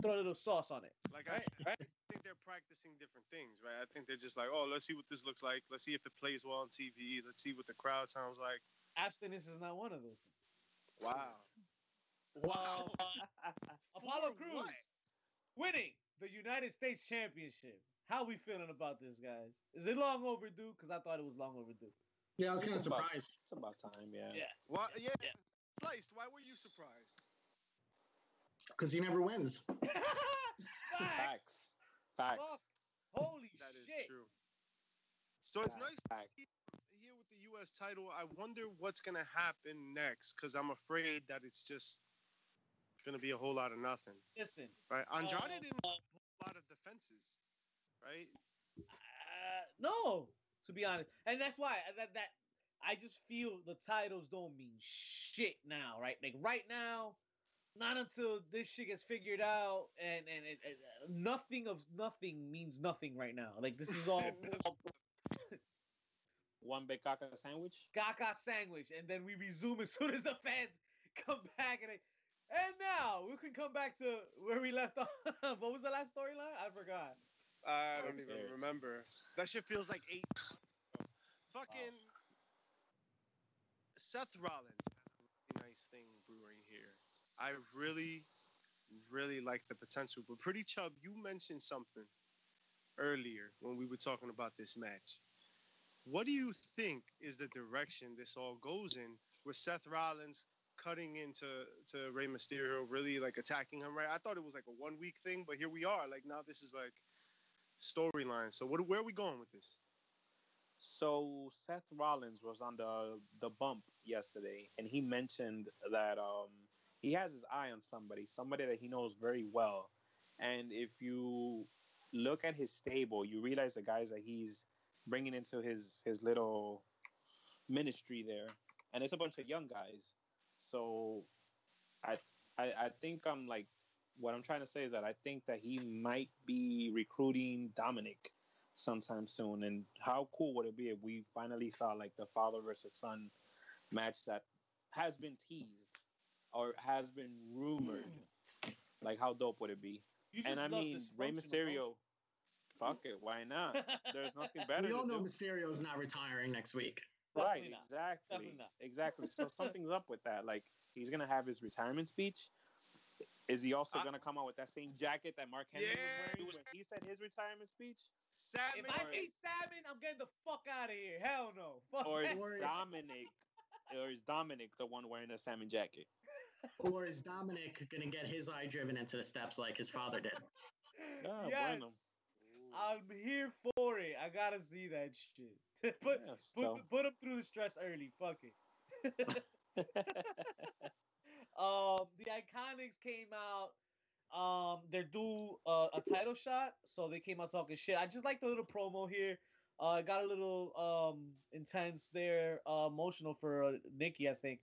[0.00, 0.94] throw a little sauce on it.
[1.12, 1.82] Like I Right, said, right.
[1.82, 3.74] I think they're practicing different things, right?
[3.82, 5.60] I think they're just like, oh, let's see what this looks like.
[5.68, 7.18] Let's see if it plays well on TV.
[7.26, 8.62] Let's see what the crowd sounds like.
[8.96, 10.22] Abstinence is not one of those.
[11.02, 11.34] Wow.
[12.42, 12.90] Wow.
[13.96, 14.70] Apollo Crews what?
[15.56, 17.80] winning the United States Championship.
[18.08, 19.50] How we feeling about this, guys?
[19.74, 20.72] Is it long overdue?
[20.76, 21.90] Because I thought it was long overdue.
[22.38, 23.36] Yeah, I was kind of It's about- surprised.
[23.42, 24.30] It's about time, yeah.
[24.34, 24.52] Yeah.
[24.68, 24.86] Why?
[24.96, 25.10] Yeah.
[25.22, 25.34] Yeah.
[25.82, 26.10] Sliced.
[26.14, 27.26] Why were you surprised?
[28.68, 29.64] Because he never wins.
[29.82, 29.96] Facts.
[30.98, 31.70] Facts.
[32.16, 32.40] Facts.
[32.40, 32.60] Fuck.
[33.16, 34.06] Holy That is shit.
[34.06, 34.28] true.
[35.40, 36.28] So it's nice fact.
[36.36, 37.70] to see him here with the U.S.
[37.70, 38.08] title.
[38.12, 42.00] I wonder what's gonna happen next because I'm afraid that it's just
[43.04, 45.04] gonna be a whole lot of nothing, Listen, right?
[45.12, 47.40] Andrade Uh, didn't have a whole lot of defenses,
[48.04, 48.28] right?
[48.78, 50.28] uh, no,
[50.66, 52.28] to be honest, and that's why uh, that that
[52.86, 56.16] I just feel the titles don't mean shit now, right?
[56.22, 57.12] Like right now,
[57.74, 62.50] not until this shit gets figured out, and and it, it, uh, nothing of nothing
[62.50, 63.52] means nothing right now.
[63.58, 64.36] Like this is all
[66.66, 67.74] One big caca sandwich.
[67.94, 70.74] Gaga sandwich, and then we resume as soon as the fans
[71.26, 72.00] come back, and they,
[72.50, 75.08] and now we can come back to where we left off.
[75.62, 76.54] what was the last storyline?
[76.58, 77.14] I forgot.
[77.66, 78.50] I don't Who even cares?
[78.52, 79.02] remember.
[79.36, 80.22] That shit feels like eight.
[80.26, 81.06] months ago.
[81.54, 81.94] Fucking
[83.96, 86.94] Seth Rollins has a really nice thing brewing here.
[87.38, 88.24] I really,
[89.10, 90.22] really like the potential.
[90.28, 92.06] But Pretty Chub, you mentioned something
[92.98, 95.18] earlier when we were talking about this match.
[96.06, 100.46] What do you think is the direction this all goes in with Seth Rollins
[100.82, 101.46] cutting into
[101.88, 104.06] to Rey Mysterio, really like attacking him, right?
[104.12, 106.08] I thought it was like a one week thing, but here we are.
[106.08, 106.92] Like now this is like
[107.80, 108.52] storyline.
[108.52, 109.78] So what where are we going with this?
[110.78, 116.50] So Seth Rollins was on the the bump yesterday, and he mentioned that um
[117.00, 119.90] he has his eye on somebody, somebody that he knows very well.
[120.38, 121.66] And if you
[122.12, 124.66] look at his stable, you realize the guys that he's
[125.06, 126.82] bringing into his his little
[127.68, 128.48] ministry there,
[128.92, 130.14] and it's a bunch of young guys.
[130.56, 131.24] So
[132.04, 132.16] I
[132.58, 133.66] I, I think I'm like
[134.18, 138.32] what I'm trying to say is that I think that he might be recruiting Dominic
[138.74, 139.62] sometime soon.
[139.64, 143.30] And how cool would it be if we finally saw like the father versus son
[143.92, 144.42] match that
[144.90, 145.98] has been teased
[146.52, 148.04] or has been rumored.
[149.02, 150.02] Like, how dope would it be?
[150.44, 151.96] And I mean, Rey Mysterio.
[152.78, 153.74] Fuck it, why not?
[154.12, 155.24] There's nothing better we all to know do.
[155.24, 157.00] Mysterio's not retiring next week.
[157.36, 157.80] Right, not.
[157.84, 158.54] exactly.
[158.80, 159.26] Exactly.
[159.26, 160.44] So something's up with that.
[160.44, 160.62] Like
[160.94, 162.48] he's gonna have his retirement speech.
[163.48, 166.00] Is he also I- gonna come out with that same jacket that Mark Henry Yeah,
[166.36, 167.98] was wearing when he said his retirement speech?
[168.30, 168.84] Salmon.
[168.84, 171.20] If I see salmon, I'm getting the fuck out of here.
[171.22, 171.80] Hell no.
[171.92, 172.38] Fuck Or is that.
[172.38, 173.28] Or- Dominic
[173.94, 176.06] or is Dominic the one wearing the salmon jacket?
[176.80, 180.18] Or is Dominic going to get his eye driven into the steps like his father
[180.18, 180.32] did?
[181.22, 181.78] Yeah, yes.
[181.78, 181.92] bueno.
[182.74, 184.14] I'm here for it.
[184.22, 185.94] I gotta see that shit.
[186.02, 188.10] put Yes, put so- put him through the stress early.
[188.18, 189.42] Fuck it.
[191.58, 193.70] Um, the Iconics came out.
[194.38, 197.96] Um, they're due uh, a title shot, so they came out talking shit.
[197.96, 199.38] I just like the little promo here.
[199.80, 204.60] Uh, it got a little um intense there, uh, emotional for uh, Nikki, I think.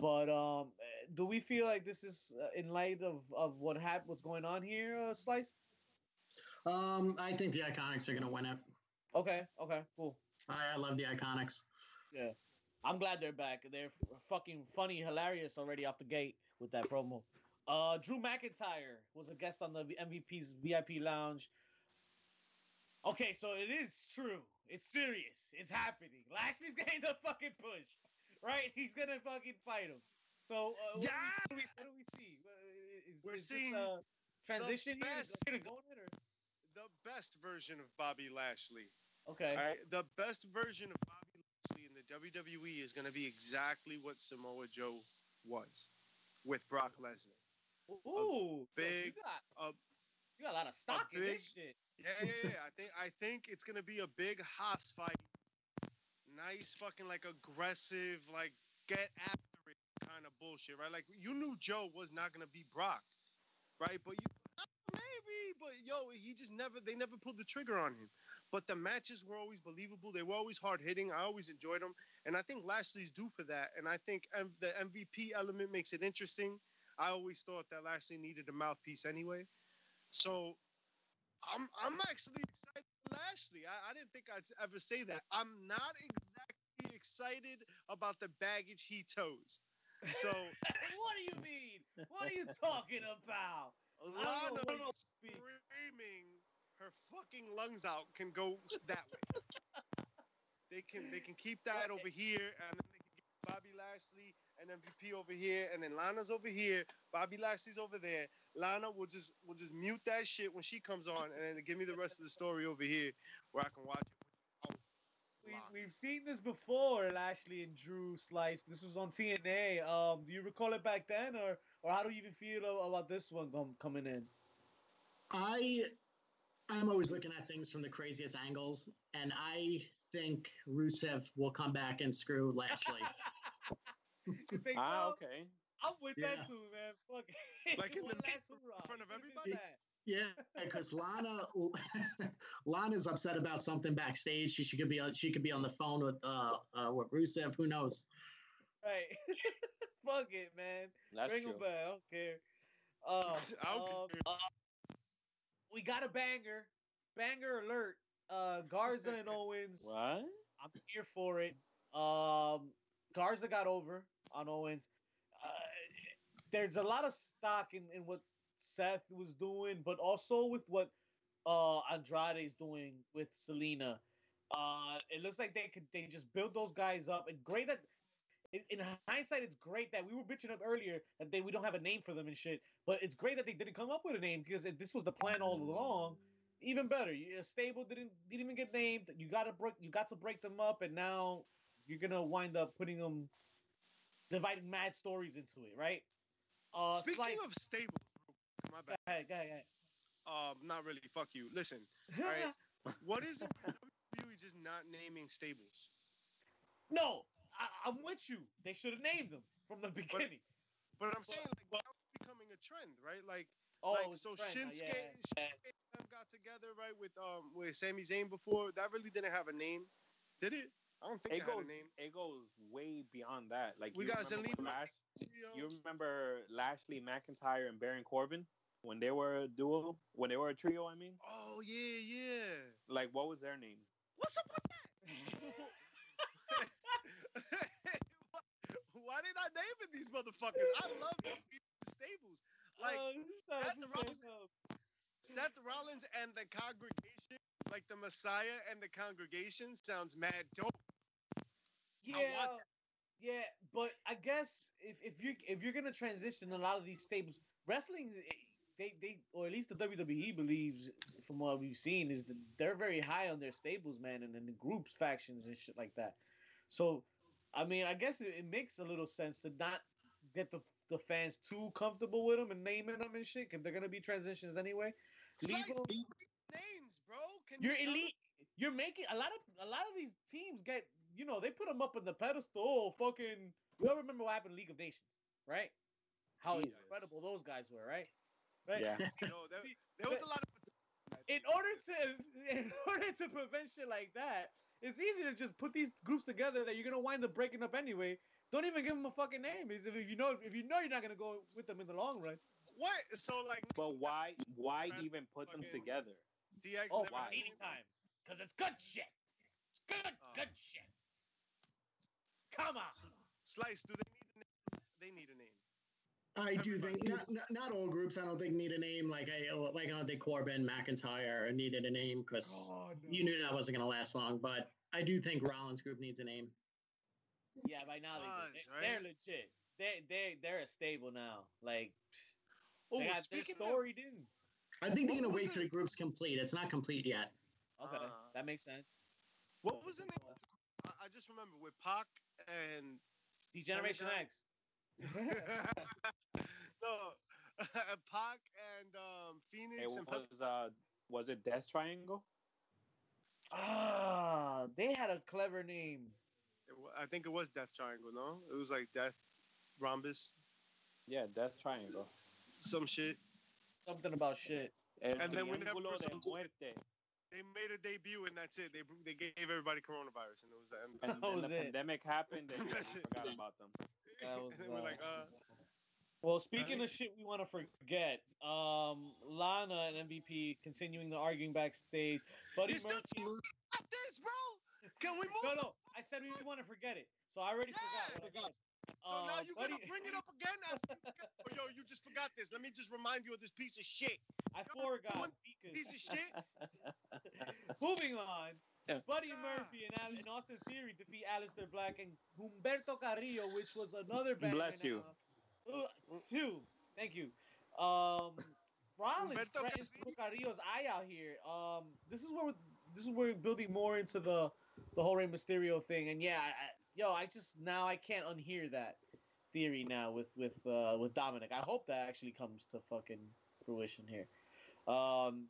[0.00, 3.76] But um, eh, do we feel like this is uh, in light of of what
[3.76, 5.52] happened, what's going on here, uh, Slice?
[6.66, 8.58] Um, I think the Iconics are going to win it.
[9.14, 10.16] Okay, okay, cool.
[10.48, 11.62] I, I love the Iconics.
[12.12, 12.30] Yeah.
[12.84, 13.62] I'm glad they're back.
[13.70, 17.22] They're f- fucking funny, hilarious already off the gate with that promo.
[17.68, 21.48] Uh, Drew McIntyre was a guest on the MVP's VIP lounge.
[23.06, 24.42] Okay, so it is true.
[24.68, 25.50] It's serious.
[25.52, 26.22] It's happening.
[26.34, 27.86] Lashley's getting the fucking push,
[28.44, 28.70] right?
[28.74, 30.02] He's gonna fucking fight him.
[30.48, 31.10] So uh, what, do we,
[31.46, 32.38] what, do we, what do we see?
[32.46, 33.98] Uh, Is, We're is this seeing a
[34.46, 35.06] transition here?
[35.20, 36.11] Is best- it going it or?
[37.04, 38.90] Best version of Bobby Lashley.
[39.30, 39.50] Okay.
[39.56, 43.26] All right, the best version of Bobby Lashley in the WWE is going to be
[43.26, 45.02] exactly what Samoa Joe
[45.46, 45.90] was
[46.44, 47.38] with Brock Lesnar.
[47.90, 49.72] Ooh, so big- You got, a-
[50.38, 51.76] you got a lot of stock in big- this shit.
[51.98, 52.50] Yeah, yeah, yeah.
[52.66, 55.14] I think I think it's gonna be a big hoss fight.
[56.34, 58.52] Nice, fucking like aggressive, like
[58.88, 59.76] get after it
[60.08, 60.90] kind of bullshit, right?
[60.90, 63.02] Like you knew Joe was not gonna be Brock,
[63.78, 63.98] right?
[64.04, 64.31] But you
[65.84, 68.10] yo, he just never they never pulled the trigger on him.
[68.52, 70.12] But the matches were always believable.
[70.12, 71.12] They were always hard hitting.
[71.12, 71.94] I always enjoyed them,
[72.26, 73.70] and I think Lashley's due for that.
[73.76, 76.58] And I think M- the MVP element makes it interesting.
[76.98, 79.46] I always thought that Lashley needed a mouthpiece anyway.
[80.10, 80.54] So
[81.54, 83.62] I'm I'm actually excited for Lashley.
[83.66, 85.22] I, I didn't think I'd ever say that.
[85.32, 89.60] I'm not exactly excited about the baggage he tows.
[90.10, 90.28] So
[90.98, 91.80] what do you mean?
[92.08, 93.72] What are you talking about?
[94.02, 95.38] I don't know Lana what you speak.
[95.38, 96.26] screaming
[96.82, 100.04] her fucking lungs out can go that way.
[100.70, 104.34] they can they can keep that over here, and then they can get Bobby Lashley
[104.58, 106.82] and MVP over here, and then Lana's over here.
[107.12, 108.26] Bobby Lashley's over there.
[108.56, 111.78] Lana will just will just mute that shit when she comes on, and then give
[111.78, 113.12] me the rest of the story over here
[113.52, 114.26] where I can watch it.
[114.68, 114.74] Oh,
[115.46, 118.62] we, we've seen this before, Lashley and Drew Slice.
[118.66, 119.86] This was on TNA.
[119.86, 123.08] Um, do you recall it back then, or or how do you even feel about
[123.08, 124.28] this one com- coming in?
[125.32, 125.82] I
[126.70, 129.78] I'm always looking at things from the craziest angles, and I
[130.12, 133.00] think Rusev will come back and screw Lashley.
[134.26, 135.12] You think Ah, so?
[135.14, 135.50] okay.
[135.82, 136.36] I'm with Yeah.
[136.36, 136.94] that too, man.
[137.10, 137.78] Fuck it.
[137.78, 139.58] Like in One the last in front of everybody?
[140.06, 140.30] yeah,
[140.62, 141.48] because Lana
[142.64, 144.52] Lana's upset about something backstage.
[144.52, 147.10] She, she could be on she could be on the phone with uh, uh with
[147.10, 147.56] Rusev.
[147.56, 148.06] Who knows?
[148.84, 149.16] Right.
[150.04, 150.88] Fuck it, man.
[151.12, 151.52] That's Ring true.
[151.52, 151.68] a bell.
[151.68, 152.36] I don't care.
[153.06, 154.20] Uh, I don't um, care.
[154.26, 154.36] uh,
[155.72, 156.66] we got a banger.
[157.16, 157.96] Banger alert.
[158.30, 159.82] Uh, Garza and Owens.
[159.84, 160.24] What?
[160.62, 161.54] I'm here for it.
[161.94, 162.70] Um,
[163.14, 164.82] Garza got over on Owens.
[165.44, 165.48] Uh,
[166.52, 168.20] there's a lot of stock in, in what
[168.60, 170.90] Seth was doing, but also with what
[171.46, 173.96] uh Andrade is doing with Zelina.
[174.52, 177.26] Uh, it looks like they could they just build those guys up.
[177.28, 177.80] And great that
[178.52, 181.64] in, in hindsight, it's great that we were bitching up earlier that they we don't
[181.64, 182.60] have a name for them and shit.
[182.86, 185.04] But it's great that they didn't come up with a name because if this was
[185.04, 186.16] the plan all along.
[186.64, 189.10] Even better, your stable didn't didn't even get named.
[189.16, 191.42] You got to break you got to break them up, and now
[191.88, 193.28] you're gonna wind up putting them
[194.30, 196.02] dividing mad stories into it, right?
[196.72, 197.94] Uh, Speaking Slice- of stable,
[198.70, 199.12] my go bad.
[199.12, 199.62] ahead, go ahead,
[200.28, 201.00] Um, not really.
[201.12, 201.48] Fuck you.
[201.52, 201.80] Listen,
[202.16, 202.54] go ahead.
[202.86, 202.94] right.
[203.04, 203.50] what is it?
[204.16, 205.90] WWE just not naming stables.
[206.90, 207.22] no,
[207.62, 208.38] I, I'm with you.
[208.64, 210.42] They should have named them from the beginning.
[211.00, 213.22] But I'm saying like now it's becoming a trend, right?
[213.26, 213.46] Like,
[213.82, 215.18] oh, like so trend, Shinsuke, yeah.
[215.22, 218.70] Shinsuke got together, right, with um with Sami Zayn before.
[218.76, 219.86] That really didn't have a name,
[220.40, 220.70] did it?
[221.02, 221.64] I don't think It it, had goes.
[221.64, 221.86] a name.
[221.98, 223.74] It goes way beyond that.
[223.80, 224.66] Like We you got remember Zelina.
[224.66, 224.88] Lash,
[225.56, 228.46] you remember Lashley McIntyre and Baron Corbin
[228.82, 230.86] when they were a duo, when they were a trio.
[230.86, 232.54] I mean, Oh yeah, yeah.
[232.88, 233.78] like what was their name?
[234.16, 234.82] What's up with that?
[239.50, 240.70] Motherfuckers.
[240.78, 242.42] I love these stables.
[242.80, 243.12] Like Oh,
[243.48, 244.18] Seth Rollins-
[245.22, 247.38] Seth Rollins and the congregation,
[247.70, 250.74] like the Messiah and the congregation, sounds mad dope.
[252.04, 252.48] Yeah,
[253.20, 257.00] yeah, but I guess if if you if you're gonna transition a lot of these
[257.00, 257.36] stables,
[257.66, 258.32] wrestling, eh,
[258.78, 260.90] they they or at least the WWE believes,
[261.26, 264.46] from what we've seen, is that they're very high on their stables, man, and in
[264.46, 266.16] the groups, factions, and shit like that.
[266.68, 267.04] So,
[267.54, 269.80] I mean, I guess it, it makes a little sense to not
[270.34, 273.48] get the the fans too comfortable with them and naming them and shit.
[273.50, 274.92] If they're gonna be transitions anyway,
[275.48, 275.84] leave them.
[275.88, 277.16] names, bro.
[277.48, 277.96] Can you You're tell us?
[277.96, 278.14] elite.
[278.56, 280.84] You're making a lot of a lot of these teams get
[281.16, 282.60] you know they put them up on the pedestal.
[282.60, 283.52] Oh, fucking.
[283.80, 285.08] We all remember what happened in League of Nations,
[285.48, 285.72] right?
[286.38, 286.76] How Jesus.
[286.84, 288.06] incredible those guys were, right?
[288.68, 288.84] Right.
[288.84, 288.96] Yeah.
[289.22, 289.64] Yo, there,
[289.98, 290.48] there was a lot of.
[291.28, 291.96] In order to
[292.56, 296.64] in order to prevent shit like that, it's easy to just put these groups together
[296.64, 298.18] that you're gonna wind up breaking up anyway.
[298.50, 299.70] Don't even give them a fucking name.
[299.70, 301.94] Is if you know if you know you're not gonna go with them in the
[301.94, 302.36] long run.
[302.76, 302.92] What?
[303.14, 303.62] So like.
[303.76, 304.34] But why?
[304.56, 306.12] Why even put them together?
[306.60, 307.24] DX Oh, never why?
[307.24, 307.84] had a anytime,
[308.22, 309.08] because it's good shit.
[309.72, 310.32] It's good, Oh.
[310.34, 310.86] good shit.
[312.52, 312.92] Come on.
[313.44, 313.82] Slice.
[313.82, 314.82] Do they need a name?
[315.00, 315.56] They need a name.
[316.36, 318.16] I do think not, not, not all groups.
[318.18, 319.08] I don't think need a name.
[319.10, 323.40] Like I like I don't think Corbin McIntyre needed a name because Oh, you knew
[323.42, 324.38] that wasn't going to last long.
[324.38, 326.48] But I do think Rollins Group needs a name.
[327.68, 329.02] Yeah, by now they, Does, they, they're right?
[329.02, 329.50] legit.
[329.78, 331.44] They they they're a stable now.
[331.62, 331.92] Like
[332.92, 333.72] Oh, they got speaking their of.
[333.72, 334.22] storied in.
[334.82, 336.38] I think they're going to wait till the group's complete.
[336.38, 337.30] It's not complete yet.
[337.82, 338.10] Okay, Ah.
[338.34, 338.86] that makes sense.
[339.62, 340.10] What was the name?
[340.16, 340.22] of
[340.84, 342.06] the- I, I just remember with Pac
[342.48, 342.96] and
[343.54, 344.06] Degeneration
[345.04, 345.42] Every X.
[346.82, 346.96] no,
[348.10, 348.38] Pac
[348.78, 350.68] and um, Fénix It and was uh,
[351.08, 352.22] was it Death Triangle?
[353.52, 356.00] Ah, they had a clever name.
[356.68, 358.10] It I think it was Death Triangle.
[358.14, 359.14] No, it was like Death
[359.78, 360.34] Rhombus,
[361.06, 362.06] Yeah, Death Triangle.
[362.58, 363.16] some shit.
[363.88, 364.72] Something about shit.
[365.02, 366.22] El And then we never Triángulo de pursued.
[366.24, 366.72] Muerte.
[367.32, 368.72] They made a debut and that's it.
[368.72, 370.92] They they gave everybody coronavirus and it was the end.
[371.02, 371.62] And That then was the it.
[371.64, 372.84] pandemic happened and we it.
[372.84, 373.68] forgot about them.
[374.22, 375.24] That was, and then we're uh, like, uh,
[376.22, 381.50] Well, speaking of shit we want to forget, um, Lana and MVP continuing the arguing
[381.52, 382.20] backstage.
[382.56, 383.42] Buddy You still Murphy.
[383.74, 384.38] Stop this, bro.
[385.02, 385.42] Can we move?
[385.42, 385.68] No, no,
[385.98, 388.22] I said we want to forget it, so I already Yeah.
[388.22, 388.54] forgot what it was.
[389.02, 390.58] So now Uh, you're Buddy- gonna bring it up again?
[390.70, 391.10] After you
[391.42, 392.54] oh, yo, you just forgot this.
[392.54, 394.18] Let me just remind you of this piece of shit.
[394.54, 395.02] I forgot.
[395.18, 396.30] doing because- Piece of shit.
[397.82, 398.54] Moving on.
[399.10, 399.42] Buddy Yeah.
[399.42, 404.34] Murphy and, Al- and Austin Theory defeat Aleister Black and Humberto Carrillo, which was another
[404.36, 404.54] banger.
[404.54, 405.02] Bless you.
[405.02, 405.14] now.
[406.30, 406.60] Two.
[406.96, 407.28] Thank you.
[407.82, 408.32] Um,
[408.98, 411.36] Rollins threatens Carrillo's eye out here.
[411.48, 412.54] Um, this is where we're,
[412.94, 414.50] this is where we're building more into the
[414.94, 416.10] the whole Rey Mysterio thing.
[416.10, 416.52] And yeah, I,
[416.94, 418.96] yo, I just now I can't unhear that
[419.52, 421.50] theory now with with uh, with Dominic.
[421.52, 423.20] I hope that actually comes to fucking
[423.64, 424.26] fruition here.
[424.92, 425.46] Um,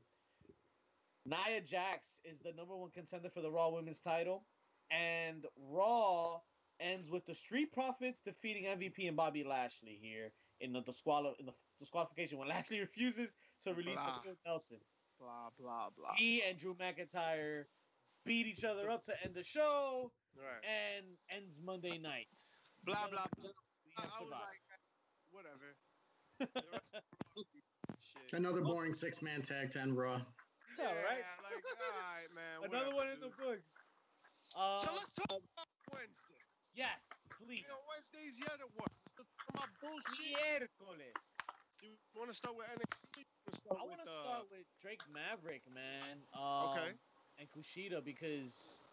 [1.24, 4.44] Nia Jax is the number one contender for the Raw Women's title,
[4.90, 6.40] and Raw
[6.82, 11.46] ends with the Street Profits defeating MVP and Bobby Lashley here in the, disqual- in
[11.46, 13.30] the disqualification when Lashley refuses
[13.64, 14.20] to release Blah.
[14.22, 14.78] full nelson.
[15.20, 16.14] Blah blah blah.
[16.16, 17.64] He and Drew McIntyre
[18.26, 20.64] beat each other up to end the show Right.
[20.66, 22.26] and ends Monday night.
[22.84, 23.50] Blah blah blah.
[23.98, 24.62] I, I was like,
[25.30, 25.76] whatever.
[26.40, 27.02] The rest of
[27.36, 27.44] the
[28.00, 28.32] shit.
[28.38, 30.14] Another boring six man tag ten Raw.
[30.78, 31.22] Yeah, Yeah, right?
[31.44, 32.56] like, all right, man.
[32.70, 33.36] Another whatever, one in the dude.
[33.36, 34.56] books.
[34.58, 36.31] Uh, So let's talk about Wednesday.
[36.74, 36.98] Yes,
[37.30, 37.64] please.
[37.64, 38.40] You know, Wednesdays
[38.76, 38.90] what?
[39.18, 40.36] Let's talk about bullshit.
[40.36, 41.12] Miércoles.
[41.82, 43.24] You want to start with NXT?
[43.68, 46.18] Wanna I want to uh, start with Drake Maverick, man.
[46.38, 46.92] Um, Okay.
[47.38, 48.84] And Kushida because,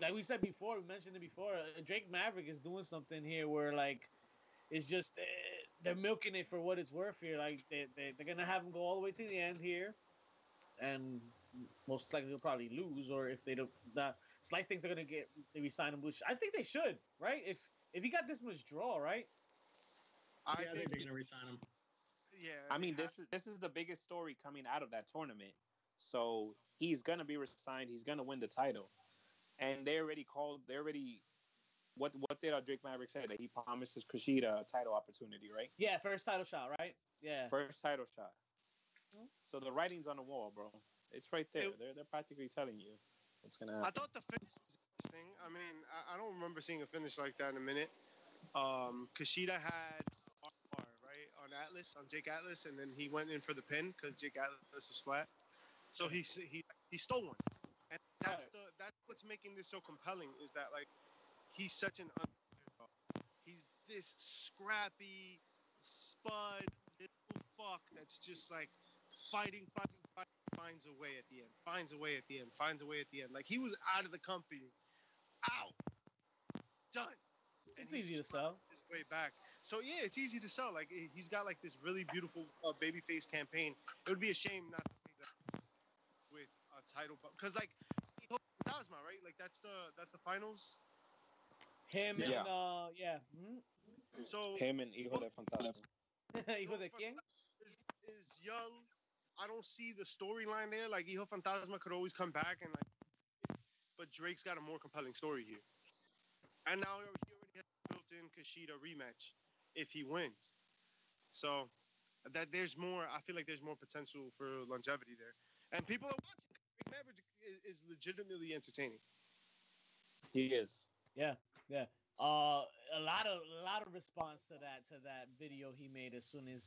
[0.00, 1.52] like we said before, we mentioned it before.
[1.52, 4.08] Uh, Drake Maverick is doing something here where like
[4.70, 5.22] it's just uh,
[5.84, 7.38] they're milking it for what it's worth here.
[7.38, 9.94] Like they, they they're gonna have him go all the way to the end here,
[10.80, 11.20] and
[11.86, 13.10] most likely they'll probably lose.
[13.10, 16.34] Or if they don't, the Slice thinks they're gonna get they resign him, which I
[16.34, 17.42] think they should, right?
[17.46, 17.58] If
[17.92, 19.26] if he got this much draw, right?
[20.46, 21.58] I yeah, think think, they're going to resign him.
[22.32, 22.52] yeah.
[22.70, 25.54] I mean, they this is this is the biggest story coming out of that tournament.
[25.98, 27.90] So he's gonna be resigned.
[27.90, 28.90] He's gonna win the title,
[29.58, 30.62] and they already called.
[30.66, 31.22] They already.
[31.94, 35.50] What what did uh, Drake Maverick say that he promised promises Kushida a title opportunity,
[35.54, 35.68] right?
[35.76, 36.96] Yeah, first title shot, right?
[37.20, 37.48] Yeah.
[37.48, 38.32] First title shot.
[39.14, 39.28] Mhm.
[39.46, 40.72] So the writing's on the wall, bro.
[41.12, 41.64] It's right there.
[41.64, 42.98] It- they're they're practically telling you
[43.42, 45.28] what's gonna I thought the finish was interesting.
[45.44, 47.90] I mean, I, I don't remember seeing a finish like that in a minute.
[48.54, 50.02] Um, Kushida had
[50.44, 50.50] R
[51.04, 54.16] right on Atlas on Jake Atlas, and then he went in for the pin because
[54.16, 55.28] Jake Atlas was flat.
[55.90, 57.36] So he s- he he stole one,
[57.90, 58.52] and that's Right.
[58.52, 60.88] the that's what's making this so compelling is that like
[61.56, 62.90] he's such an underdog.
[63.44, 65.40] He's this scrappy
[65.82, 66.64] spud
[67.00, 68.70] little fuck that's just like
[69.30, 69.91] fighting, fighting, fighting,
[70.62, 73.00] finds a way at the end, finds a way at the end, finds a way
[73.00, 73.30] at the end.
[73.34, 74.70] Like he was out of the company,
[75.50, 75.74] out,
[76.92, 77.06] done.
[77.78, 78.60] And It's easy to sell.
[78.70, 79.32] his way back.
[79.62, 80.72] So yeah, it's easy to sell.
[80.72, 83.74] Like he- he's got like this really beautiful uh, babyface campaign.
[84.06, 85.62] It would be a shame not to take that
[86.30, 86.48] with
[86.78, 87.70] a title, because like
[88.20, 89.18] he holds Fantasma, right?
[89.24, 90.80] Like that's the that's the finals.
[91.88, 92.40] Him Yeah.
[92.40, 93.18] and uh, yeah.
[93.34, 93.58] Hmm?
[94.22, 95.82] So Him and Hijo de Fantasma.
[96.60, 97.16] Hijo de quién?
[97.64, 98.72] is, is young.
[99.42, 100.88] I don't see the storyline there.
[100.88, 103.58] Like Hijo Fantasma could always come back and like,
[103.98, 105.62] but Drake's got a more compelling story here.
[106.70, 109.32] And now he already has a built-in Kushida rematch
[109.74, 110.54] if he wins.
[111.32, 111.68] So
[112.32, 113.02] that there's more.
[113.02, 115.34] I feel like there's more potential for longevity there,
[115.72, 116.54] and people are watching.
[116.90, 119.00] Maverick is, is legitimately entertaining.
[120.30, 120.86] He is.
[121.16, 121.34] Yeah,
[121.68, 121.86] yeah.
[122.20, 122.62] Uh,
[122.94, 126.24] a lot of a lot of response to that to that video he made as
[126.26, 126.62] soon as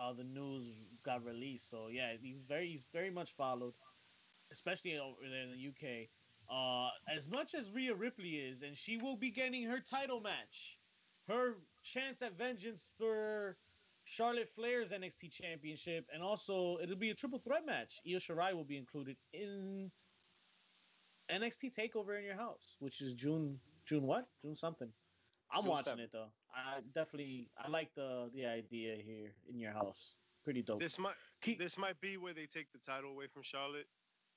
[0.00, 0.66] uh, the news
[1.04, 1.70] got released.
[1.70, 3.74] So yeah, he's very he's very much followed,
[4.52, 6.08] especially over there in the UK.
[6.50, 10.78] Uh, as much as Rhea Ripley is, and she will be getting her title match,
[11.28, 13.56] her chance at vengeance for
[14.04, 18.00] Charlotte Flair's NXT Championship, and also it'll be a triple threat match.
[18.08, 19.90] Io Shirai will be included in
[21.30, 24.28] NXT Takeover in your house, which is June June what?
[24.42, 24.88] June something.
[25.52, 26.04] I'm June watching 7th.
[26.04, 26.32] it though.
[26.54, 30.14] I definitely I like the the idea here in your house.
[30.44, 30.80] Pretty dope.
[30.80, 33.86] This might Keep- this might be where they take the title away from Charlotte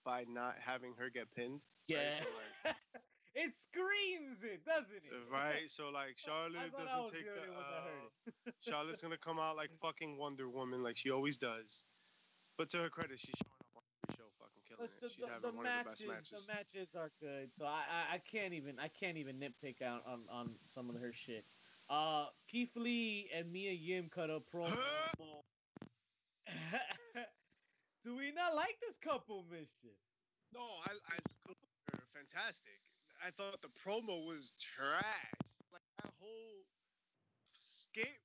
[0.05, 1.61] by not having her get pinned.
[1.87, 2.23] yeah, so,
[2.65, 2.75] like-
[3.35, 5.31] it screams it, doesn't it?
[5.31, 7.57] Right, so like Charlotte thought I was doesn't take the the.
[7.57, 11.85] Uh, Charlotte's gonna come out like fucking Wonder Woman, like she always does.
[12.57, 15.15] But to her credit, she's showing up on every show, fucking killing Plus, it.
[15.15, 16.45] She's the, having the one of the best matches.
[16.45, 20.03] the matches are good, so I, I I can't even I can't even nitpick out
[20.05, 21.45] on on some of her shit.
[21.89, 24.73] Uh, Keith Lee and Mia Yim cut a promo.
[28.03, 29.95] Do we not like this couple, mission?
[30.53, 31.17] No, I, I
[31.91, 32.79] they're fantastic.
[33.25, 35.03] I thought the promo was trash.
[35.71, 36.65] Like that whole
[37.51, 38.19] skit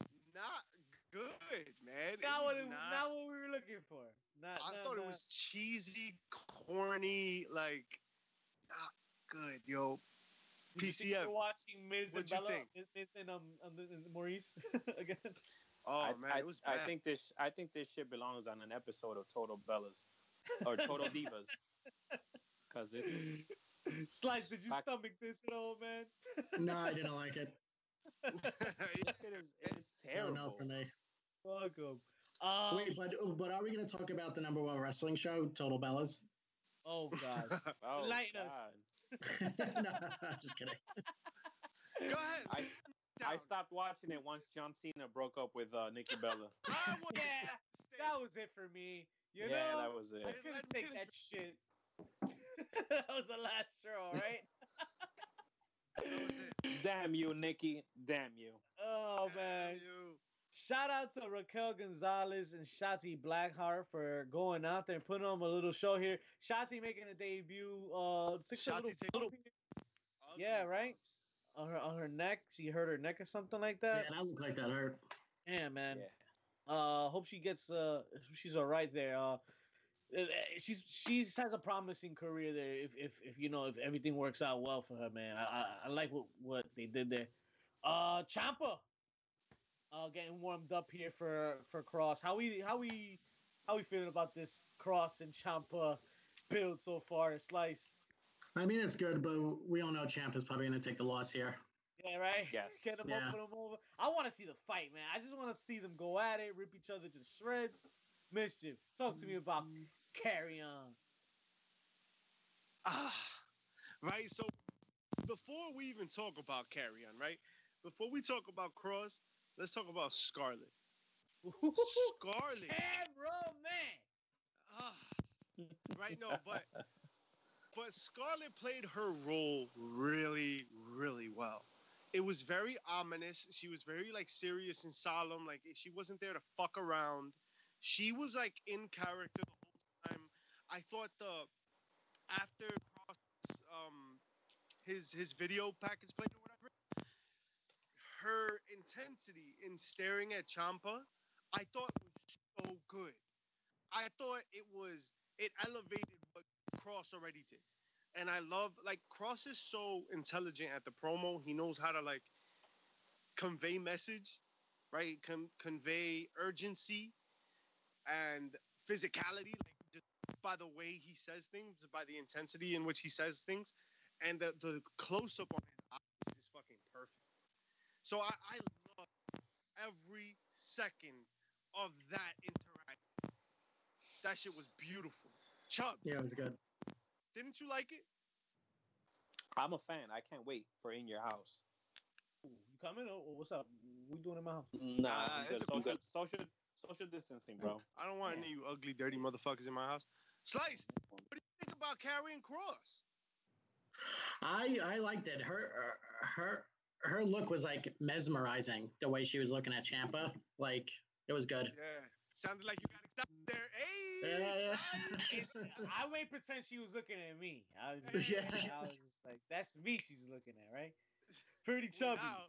[0.00, 0.64] was not
[1.12, 2.16] good, man.
[2.22, 4.02] Not what, was not- not what we were looking for.
[4.40, 8.00] Not, I not- thought it was cheesy, corny, like
[8.70, 8.92] not
[9.30, 10.00] good, yo.
[10.76, 11.26] Did you think PCF.
[11.26, 12.68] We're watching Miz What'd and you Bella, think?
[12.76, 14.52] Miz Miz and um, um and Maryse
[15.00, 15.16] again.
[15.86, 16.74] Oh I, man, I, it was Bad.
[16.82, 17.32] I think this.
[17.38, 20.04] I think this shit belongs on an episode of Total Bellas
[20.66, 21.48] or Total Divas,
[22.68, 26.04] because it's Slice, did you Back- stomach this at all, man?
[26.66, 27.52] No, I didn't like it.
[28.42, 30.34] this shit is it's terrible.
[30.34, 30.84] no for me.
[31.42, 32.00] Fuck 'em.
[32.40, 35.46] Um, Wait, but but are we going to talk about the number one wrestling show,
[35.56, 36.18] Total Bellas?
[36.86, 37.60] oh god.
[37.82, 38.74] Oh, Lighten us.
[39.10, 39.54] God.
[39.58, 39.90] no,
[40.22, 40.74] I'm just kidding.
[42.00, 42.46] Go ahead.
[42.50, 42.70] I-
[43.20, 46.52] I stopped watching it once John Cena broke up with uh, Nikki Bella.
[46.66, 47.58] I Yeah,
[47.98, 49.08] that was it for me.
[49.32, 50.24] You yeah, know, that was it.
[50.24, 51.58] I couldn't let me take that shit.
[52.88, 54.40] that was the last straw, right?
[55.96, 56.82] That was it.
[56.82, 57.82] Damn you, Nikki.
[58.04, 58.52] Damn you.
[58.78, 59.78] Oh man.
[59.78, 60.07] You.
[60.50, 65.40] Shout out to Raquel Gonzalez and Shotzi Blackheart for going out there and putting on
[65.40, 66.18] a little show here.
[66.42, 67.78] Shotzi making a debut.
[67.94, 69.30] Uh, six a little, take- little
[70.36, 70.96] Yeah, right?
[71.56, 72.40] on her on her neck.
[72.56, 73.96] She hurt her neck or something like that.
[73.96, 74.16] Yeah, that.
[74.16, 74.96] that looked like that hurt.
[75.46, 75.98] Yeah, man.
[75.98, 76.74] Yeah.
[76.74, 77.68] Uh, hope she gets.
[77.70, 78.02] Uh,
[78.34, 79.16] she's all right there.
[79.16, 79.34] Uh,
[80.16, 80.24] uh,
[80.58, 82.74] she's she's has a promising career there.
[82.84, 85.36] If if if you know if everything works out well for her, man.
[85.36, 87.26] I I, I like what what they did there.
[87.84, 88.78] Uh, Ciampa.
[89.92, 92.18] Uh, getting warmed up here for for Kross.
[92.22, 93.18] How we how we
[93.66, 95.96] how we feeling about this Kross and Ciampa
[96.50, 97.38] build so far?
[97.38, 97.88] Sliced.
[98.56, 99.32] I mean, it's good, but
[99.66, 101.54] we all know Champ is probably going to take the loss here.
[102.04, 102.46] Yeah, right.
[102.52, 102.80] Yes.
[102.84, 103.16] Get them Yeah.
[103.16, 103.76] up, put them over.
[103.98, 105.04] I want to see the fight, man.
[105.14, 107.86] I just want to see them go at it, rip each other to shreds.
[108.32, 108.76] Mischief.
[108.98, 109.64] Talk to me about
[110.14, 110.92] Karrion.
[112.84, 113.14] Ah,
[114.02, 114.28] right.
[114.28, 114.44] So
[115.26, 117.38] before we even talk about Karrion, right?
[117.82, 119.20] Before we talk about Kross,
[119.58, 120.70] let's talk about Scarlett.
[121.44, 122.68] Scarlett.
[122.68, 123.98] Cameraman.
[124.78, 124.94] Ah,
[126.00, 126.18] right.
[126.20, 126.62] now, but
[127.76, 130.64] but Scarlett played her role really,
[130.96, 131.64] really well.
[132.12, 133.46] It was very ominous.
[133.50, 135.46] She was very like serious and solemn.
[135.46, 137.32] Like she wasn't there to fuck around.
[137.80, 140.20] She was like in character the whole time.
[140.70, 141.26] I thought the
[142.30, 144.18] after Kross um
[144.86, 146.30] his his video package played
[148.22, 151.00] her intensity in staring at Ciampa,
[151.54, 153.12] I thought was so good.
[153.92, 156.44] I thought it was it elevated what
[156.76, 157.60] Kross already did.
[158.20, 161.40] And I love like Kross is so intelligent at the promo.
[161.44, 162.22] He knows how to like
[163.36, 164.40] convey message,
[164.92, 165.16] right?
[165.26, 167.12] Con- convey urgency
[168.08, 168.52] and
[168.90, 170.06] physicality, like just
[170.42, 173.74] by the way he says things, by the intensity in which he says things,
[174.26, 177.12] and the, the close up on his eyes is fucking perfect.
[178.08, 178.56] So I, I
[178.96, 179.12] love
[179.84, 181.12] every second
[181.76, 183.36] of that interaction.
[184.24, 185.28] That shit was beautiful.
[185.68, 186.54] Chuck, Yeah, it was good.
[187.36, 188.00] didn't you like it?
[189.58, 190.08] I'm a fan.
[190.10, 191.60] I can't wait for In Your House.
[192.46, 193.04] Ooh, you coming?
[193.12, 193.66] Or or what's up?
[194.10, 194.64] We doing in my house?
[194.72, 195.68] Nah, Uh, I'm it's good.
[195.68, 196.02] a I'm cool- good.
[196.14, 196.44] Social
[196.88, 197.82] social distancing, bro.
[198.00, 198.44] I don't want Yeah.
[198.44, 200.06] any of you ugly, dirty motherfuckers in my house.
[200.44, 200.88] Sliced.
[201.10, 203.02] What do you think about Karrion Kross?
[204.40, 205.42] I I liked it.
[205.42, 205.72] Her
[206.22, 206.64] her
[207.02, 208.90] her look was like mesmerizing.
[209.00, 210.88] The way she was looking at Ciampa, like
[211.28, 211.66] it was good.
[211.76, 212.04] Yeah.
[212.34, 213.68] Sounded like you got excited there.
[213.74, 214.76] Hey, Yeah,
[215.10, 215.32] Slice.
[215.32, 217.64] It's- I wait pretend she was looking at me.
[217.82, 218.40] I was just, Yeah.
[218.78, 220.92] I was just like, that's me she's looking at, right?
[221.64, 222.20] Pretty chubby.
[222.22, 222.44] Wow.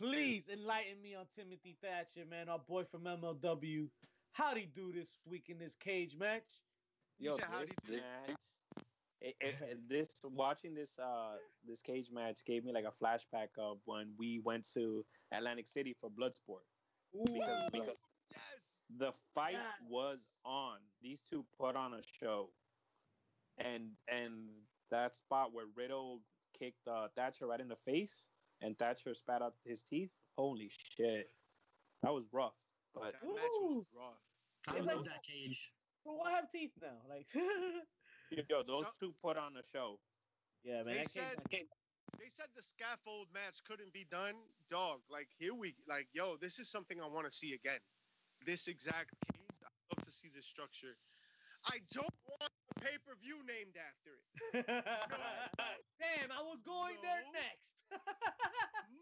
[0.00, 3.88] Please enlighten me on Timothy Thatcher, man, our boy from MLW.
[4.32, 6.42] How'd he do this week in this cage match?
[7.18, 8.02] You Yo, said how'd he do it?
[8.28, 8.36] match,
[9.24, 13.48] it, it, it- this watching this uh this cage match gave me like a flashback
[13.58, 16.64] of when we went to Atlantic City for Bloodsport.
[17.16, 17.96] Ooh, Because- because-
[18.30, 18.40] Yes.
[18.98, 19.88] The fight Yes.
[19.88, 20.78] was on.
[21.02, 22.50] These two put on a show,
[23.58, 24.50] and and
[24.90, 26.20] that spot where Riddle
[26.58, 28.28] kicked uh, Thatcher right in the face,
[28.60, 30.10] and Thatcher spat out his teeth.
[30.36, 31.30] Holy shit,
[32.02, 32.54] that was rough.
[32.94, 34.20] But That match was rough.
[34.68, 35.72] I love like- that cage.
[36.04, 36.98] Bro, I have teeth now.
[37.08, 37.26] Like,
[38.30, 39.98] yo, those So- two put on a show.
[40.62, 40.94] yeah, man.
[40.94, 41.38] They that said-
[42.20, 44.34] They said the scaffold match couldn't be done.
[44.68, 47.80] Dog, like here we like, yo, this is something I want to see again.
[48.46, 49.58] This exact cage.
[49.62, 50.96] I love to see this structure.
[51.66, 54.12] I don't want a pay-per-view named after
[54.52, 54.66] it.
[55.98, 57.74] Damn, I was going there next.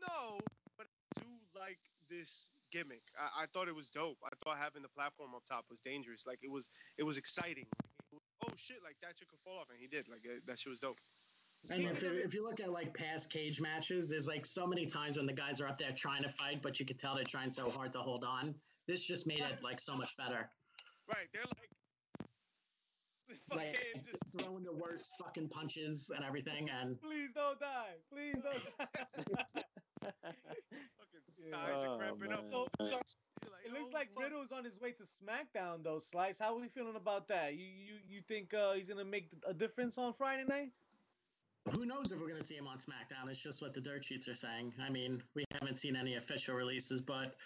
[0.08, 0.40] No,
[0.76, 1.26] but I do
[1.58, 1.78] like
[2.10, 3.02] this gimmick.
[3.18, 4.18] I, I thought it was dope.
[4.24, 6.26] I thought having the platform up top was dangerous.
[6.26, 6.68] Like it was,
[6.98, 7.66] it was exciting.
[8.42, 10.08] It was, oh shit, like that shit could fall off, and he did.
[10.08, 10.98] Like uh, that shit was dope.
[11.70, 15.16] And if, if you look at like past cage matches, there's like so many times
[15.16, 17.52] when the guys are up there trying to fight, but you could tell they're trying
[17.52, 18.54] so hard to hold on.
[18.88, 20.50] This just made it like so much better.
[21.08, 21.28] Right?
[21.32, 21.70] They're like,
[23.54, 27.94] Like fucking just throwing the worst fucking punches and everything, and Please don't die.
[28.12, 28.78] Please don't
[29.54, 29.62] die.
[31.42, 31.66] fucking Yeah.
[31.66, 32.70] thighs are Oh, up.
[32.80, 34.24] So, so like, it looks oh, like fuck.
[34.24, 35.98] Riddle's on his way to SmackDown, though.
[35.98, 37.54] Slice, how are we feeling about that?
[37.54, 40.72] You you you think uh, he's gonna make a difference on Friday night?
[41.70, 43.30] who knows if we're gonna see him on SmackDown?
[43.30, 44.74] It's just what the dirt sheets are saying.
[44.80, 47.36] I mean, we haven't seen any official releases, but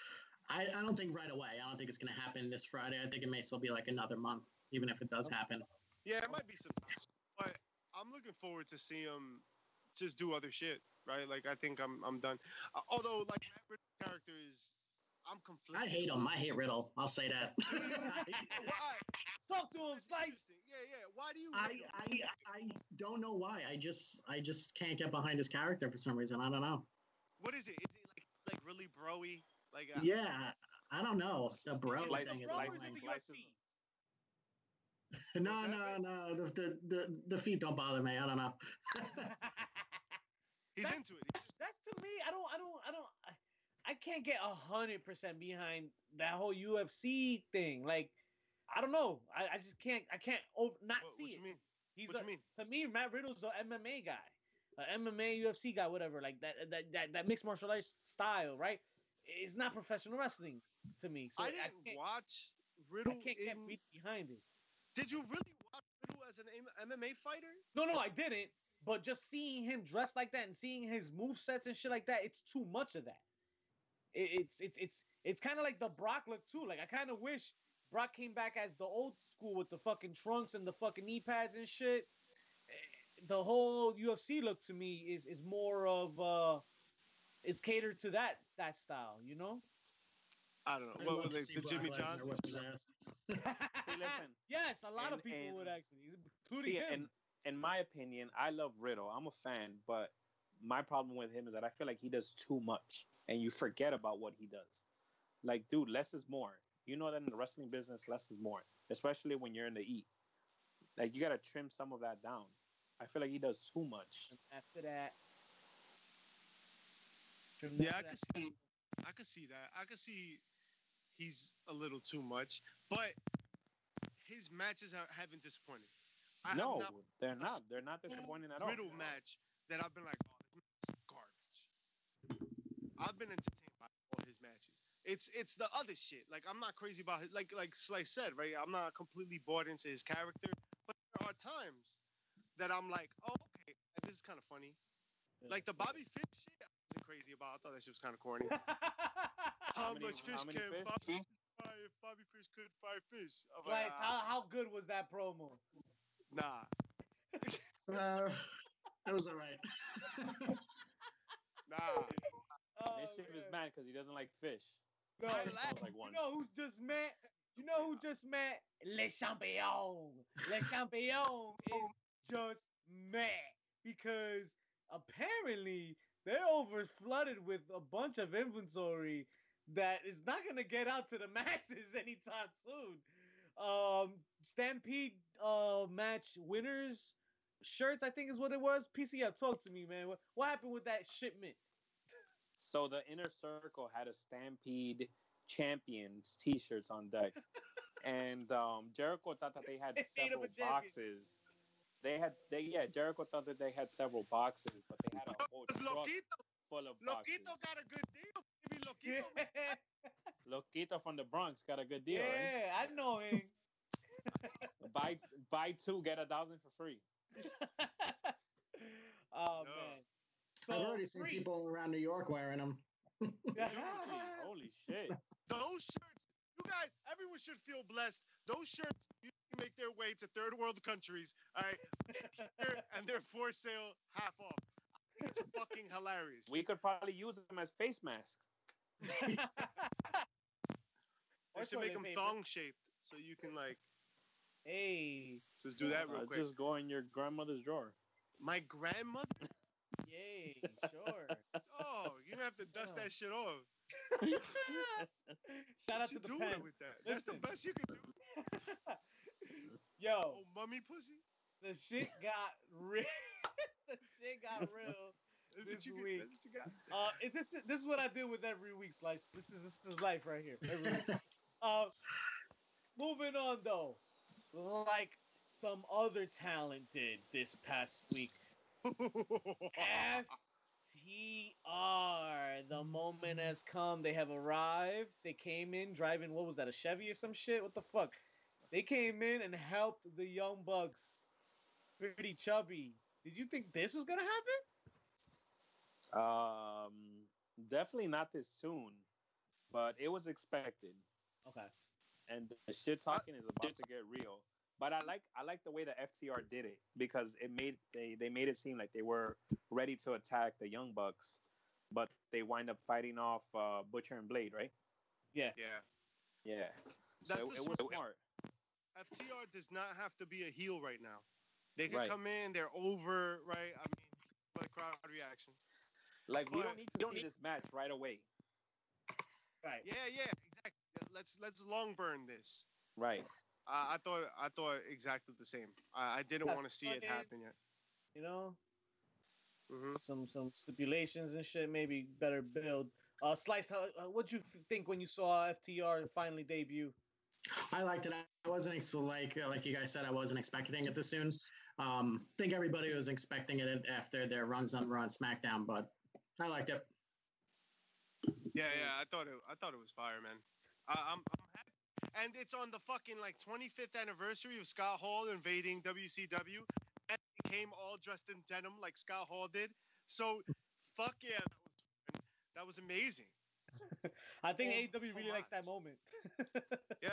[0.48, 1.48] I, I don't think right away.
[1.62, 2.96] I don't think it's gonna happen this Friday.
[3.04, 5.62] I think it may still be like another month, even if it does happen.
[6.04, 6.96] Yeah, it might be some time,
[7.38, 7.58] but
[7.94, 9.42] I'm looking forward to see him
[9.96, 10.80] just do other shit.
[11.06, 11.28] Right?
[11.28, 12.38] Like I think I'm I'm done.
[12.74, 14.74] Uh, although like Matt Riddle's character is,
[15.30, 15.86] I'm conflicted.
[15.86, 16.26] I hate him.
[16.26, 16.90] I hate Riddle.
[16.98, 17.52] I'll say that.
[17.70, 18.94] Why?
[19.48, 20.42] Talk to him, That's Slice.
[20.66, 21.06] Yeah, yeah.
[21.14, 21.50] Why do you?
[21.54, 21.80] I.
[21.94, 22.04] I
[22.58, 23.60] I don't know why.
[23.70, 26.40] I just I just can't get behind his character for some reason.
[26.40, 26.82] I don't know.
[27.40, 27.72] What is it?
[27.72, 29.42] Is it like like really broy?
[29.72, 30.26] Like uh, Yeah,
[30.90, 31.48] I don't know.
[31.64, 32.94] The bro Slice- thing is Bro, slice- is in annoying.
[35.34, 35.40] the.
[35.40, 36.34] No, no, no.
[36.34, 38.16] The, the the the feet don't bother me.
[38.18, 38.54] I don't know.
[40.76, 41.24] he's That's- into it.
[41.34, 42.08] He's just- That's to me.
[42.26, 42.44] I don't.
[42.52, 42.80] I don't.
[42.88, 43.06] I don't.
[43.26, 43.32] I,
[43.88, 47.84] I can't get a hundred percent behind that whole UFC thing.
[47.84, 48.10] Like,
[48.74, 49.20] I don't know.
[49.36, 50.02] I, I just can't.
[50.12, 51.38] I can't over, not what, see what it.
[51.38, 51.58] you mean?
[51.94, 52.40] He's What a, you mean?
[52.58, 54.26] to me, Matt Riddle's an MMA guy,
[54.76, 56.20] an MMA UFC guy, whatever.
[56.20, 56.54] Like that.
[56.70, 58.80] That that, that mixed martial arts style, right?
[59.26, 60.60] It's not professional wrestling
[61.00, 61.30] to me.
[61.32, 61.96] So I I, didn't can't.
[61.96, 63.14] watch I Riddle.
[63.24, 64.38] can't get in- beat behind it.
[64.94, 66.46] Did you really watch Riddle as an
[66.90, 67.54] MMA fighter?
[67.74, 68.50] No, no, I didn't.
[68.86, 72.06] But just seeing him dressed like that and seeing his move sets and shit like
[72.06, 73.18] that, it's too much of that.
[74.14, 76.64] It, it's it's it's it's kind of like the Brock look too.
[76.66, 77.52] Like I kind of wish
[77.92, 81.20] Brock came back as the old school with the fucking trunks and the fucking knee
[81.20, 82.06] pads and shit.
[82.70, 86.60] Eh, The whole UFC look to me is is more of uh
[87.42, 89.60] is catered to that that style, you know.
[90.68, 90.94] I don't know.
[91.00, 91.46] I'd What was it?
[91.46, 92.28] see The Brock Jimmy Lesnar Johnson?
[92.28, 92.92] whip his ass.
[93.30, 93.36] See,
[93.98, 94.28] listen.
[94.48, 96.18] yes, a lot of people and- would actually,
[96.50, 96.92] including See, him.
[97.02, 97.08] in
[97.44, 99.08] in my opinion, I love Riddle.
[99.08, 100.10] I'm a fan, but
[100.64, 103.50] my problem with him is that I feel like he does too much, and you
[103.50, 104.84] forget about what he does.
[105.44, 106.58] Like, dude, less is more.
[106.86, 109.80] You know that in the wrestling business, less is more, especially when you're in the
[109.80, 110.06] E.
[110.98, 112.44] Like, you gotta trim some of that down.
[113.00, 114.30] I feel like he does too much.
[114.56, 115.14] After that,
[117.78, 118.50] Yeah, I after could that- see.
[119.06, 119.70] I could see that.
[119.78, 120.38] I could see
[121.16, 123.12] he's a little too much, but
[124.22, 125.86] his matches are, haven't disappointed.
[126.46, 127.60] I no, not they're not.
[127.70, 128.70] They're not disappointing at all.
[128.70, 129.38] Riddle match
[129.68, 131.58] that I've been like, oh, this match is garbage.
[133.02, 134.70] I've been been entertained by all his matches.
[135.02, 136.22] It's it's the other shit.
[136.30, 138.54] Like I'm not crazy about his like like Slice said, right?
[138.54, 140.54] I'm not completely bought into his character,
[140.86, 141.98] but there are times
[142.62, 143.74] that I'm like, oh okay,
[144.06, 144.74] this is kind of funny.
[145.50, 147.54] Like the Bobby Fish shit, I wasn't crazy about.
[147.54, 148.46] I thought that shit was kind of corny.
[149.76, 150.88] How, many- much fish how many can fish?
[150.88, 151.20] Bobby
[151.60, 153.44] fry if Bobby Fish could fry fish?
[153.52, 155.52] I'm like, Slice, ah, how, how good was that promo?
[156.36, 156.64] Nah.
[157.88, 158.28] Uh,
[159.06, 159.58] it was all right.
[161.70, 162.02] Nah.
[162.84, 164.62] Oh, Mischief is mad because he doesn't like fish.
[165.22, 165.80] No, I you laugh.
[165.82, 166.12] Like one.
[166.12, 167.16] know who just met?
[167.56, 168.60] You know who just met?
[168.84, 170.12] Le Champion.
[170.50, 171.90] Le Champion is
[172.30, 172.60] just
[173.12, 173.52] mad
[173.84, 174.46] because
[174.92, 179.26] apparently they're over flooded with a bunch of inventory
[179.74, 183.00] that is not going to get out to the masses anytime soon.
[183.60, 185.12] Um, Stampede
[185.44, 187.12] uh, match winners
[187.62, 188.88] shirts, I think is what it was.
[188.96, 190.08] PCF, talk to me, man.
[190.08, 191.54] What, what happened with that shipment?
[192.58, 195.08] So the inner circle had a Stampede
[195.48, 197.32] Champions T-shirts on deck,
[198.04, 201.34] and um, Jericho thought that they had They several boxes.
[202.02, 205.44] They had they yeah Jericho thought that they had several boxes, but they had a
[205.50, 206.36] whole truck Loquito,
[206.70, 207.38] full of boxes.
[207.38, 208.35] Loquito got a good deal.
[209.06, 210.96] Maybe Yeah, Loquito.
[210.98, 212.20] Loquito from the Bronx got a good deal.
[212.20, 212.88] yeah Right?
[212.90, 213.42] I know him.
[213.42, 214.48] Eh?
[214.94, 215.16] Buy
[215.50, 216.98] buy two get a thousand for free.
[219.34, 219.70] oh No.
[219.70, 220.80] man.
[220.80, 221.38] I've already seen free.
[221.38, 222.78] people around New York wearing them.
[224.44, 225.10] Holy shit!
[225.48, 226.22] Those shirts,
[226.58, 228.22] you guys, everyone should feel blessed.
[228.46, 231.78] Those shirts usually make their way to third world countries, all right,
[232.96, 234.58] and they're for sale half off.
[234.58, 236.46] I think It's fucking hilarious.
[236.50, 238.38] We could probably use them as face masks.
[239.02, 239.36] They
[241.64, 243.76] should make them thong shaped so you can like
[244.64, 246.40] Hey, just do that real Uh, quick.
[246.40, 247.92] Just go in your grandmother's drawer.
[248.40, 249.46] My grandmother.
[250.10, 250.56] yay,
[250.90, 251.28] sure.
[251.78, 253.62] Oh, you have to dust that shit off.
[254.28, 254.40] Shout
[255.86, 256.62] What out you to the doing pen.
[256.64, 256.96] with that?
[257.06, 258.00] That's the best you can do.
[260.00, 261.14] Yo, Oh, mummy pussy.
[261.62, 263.04] the shit got real.
[263.88, 265.14] the shit got real.
[265.64, 266.02] This get.
[266.02, 266.22] week.
[266.44, 266.60] You.
[266.92, 269.22] Uh, it, this this is what I deal with every week, Slice.
[269.34, 271.20] This is this is life right here.
[271.62, 271.86] Uh,
[272.98, 273.96] moving on though,
[274.52, 275.08] like
[275.58, 278.30] some other talent did this past week.
[278.84, 280.26] FTR,
[282.68, 284.02] the moment has come.
[284.02, 285.08] They have arrived.
[285.24, 286.34] They came in driving.
[286.34, 286.68] What was that?
[286.68, 287.62] A Chevy or some shit?
[287.62, 288.12] What the fuck?
[288.70, 291.00] They came in and helped the Young Bucks.
[291.98, 292.92] Pretty chubby.
[293.24, 294.75] Did you think this was gonna happen?
[296.12, 296.92] Um,
[297.70, 298.90] definitely not this soon,
[299.72, 300.94] but it was expected.
[301.48, 301.66] Okay.
[302.28, 304.40] and the shit talking is about to get real.
[304.80, 308.16] But I like I like the way the FTR did it because it made they
[308.18, 309.36] they made it seem like they were
[309.70, 311.38] ready to attack the Young Bucks,
[311.92, 314.70] but they wind up fighting off uh, Butcher and Blade, right?
[315.34, 315.50] Yeah.
[315.56, 315.80] yeah.
[316.44, 316.68] Yeah.
[317.28, 318.16] That's so the it was smart- smart.
[318.98, 321.20] FTR does not have to be a heel right now.
[321.76, 322.08] They can Right.
[322.10, 323.72] come in, they're over, right?
[323.76, 324.06] I mean,
[324.60, 325.52] like crowd reaction.
[326.28, 328.20] Like we But- don't need to see this match right away.
[329.64, 329.80] Right.
[329.84, 331.08] Yeah, yeah, exactly.
[331.14, 332.66] Let's let's long burn this.
[332.96, 333.24] Right.
[333.68, 335.68] Uh, I thought I thought exactly the same.
[335.94, 337.54] I, I didn't want to see it happen yet.
[338.14, 338.54] You know,
[339.70, 341.70] hmm some some stipulations and shit.
[341.70, 342.86] Maybe better build.
[343.22, 346.92] Uh, Slice, how, uh, what'd you think when you saw FTR finally debut?
[347.72, 348.12] I liked it.
[348.12, 350.04] I wasn't ex- like like you guys said.
[350.04, 351.38] I wasn't expecting it this soon.
[351.78, 355.90] Um, I think everybody was expecting it after their runs on Raw and SmackDown, but
[356.40, 356.82] I liked it.
[358.54, 358.92] Yeah, yeah.
[359.00, 359.34] I thought it.
[359.50, 360.36] I thought it was fire, man.
[360.88, 361.74] I, I'm I'm happy,
[362.24, 366.64] and it's on the fucking like 25th anniversary of Scott Hall invading WCW,
[367.10, 369.70] and he came all dressed in denim like Scott Hall did.
[370.06, 370.40] So,
[370.96, 372.22] fuck yeah, that was
[372.56, 373.26] that was amazing.
[374.44, 375.96] I think Oh, AEW really likes that moment.
[377.02, 377.10] Yeah.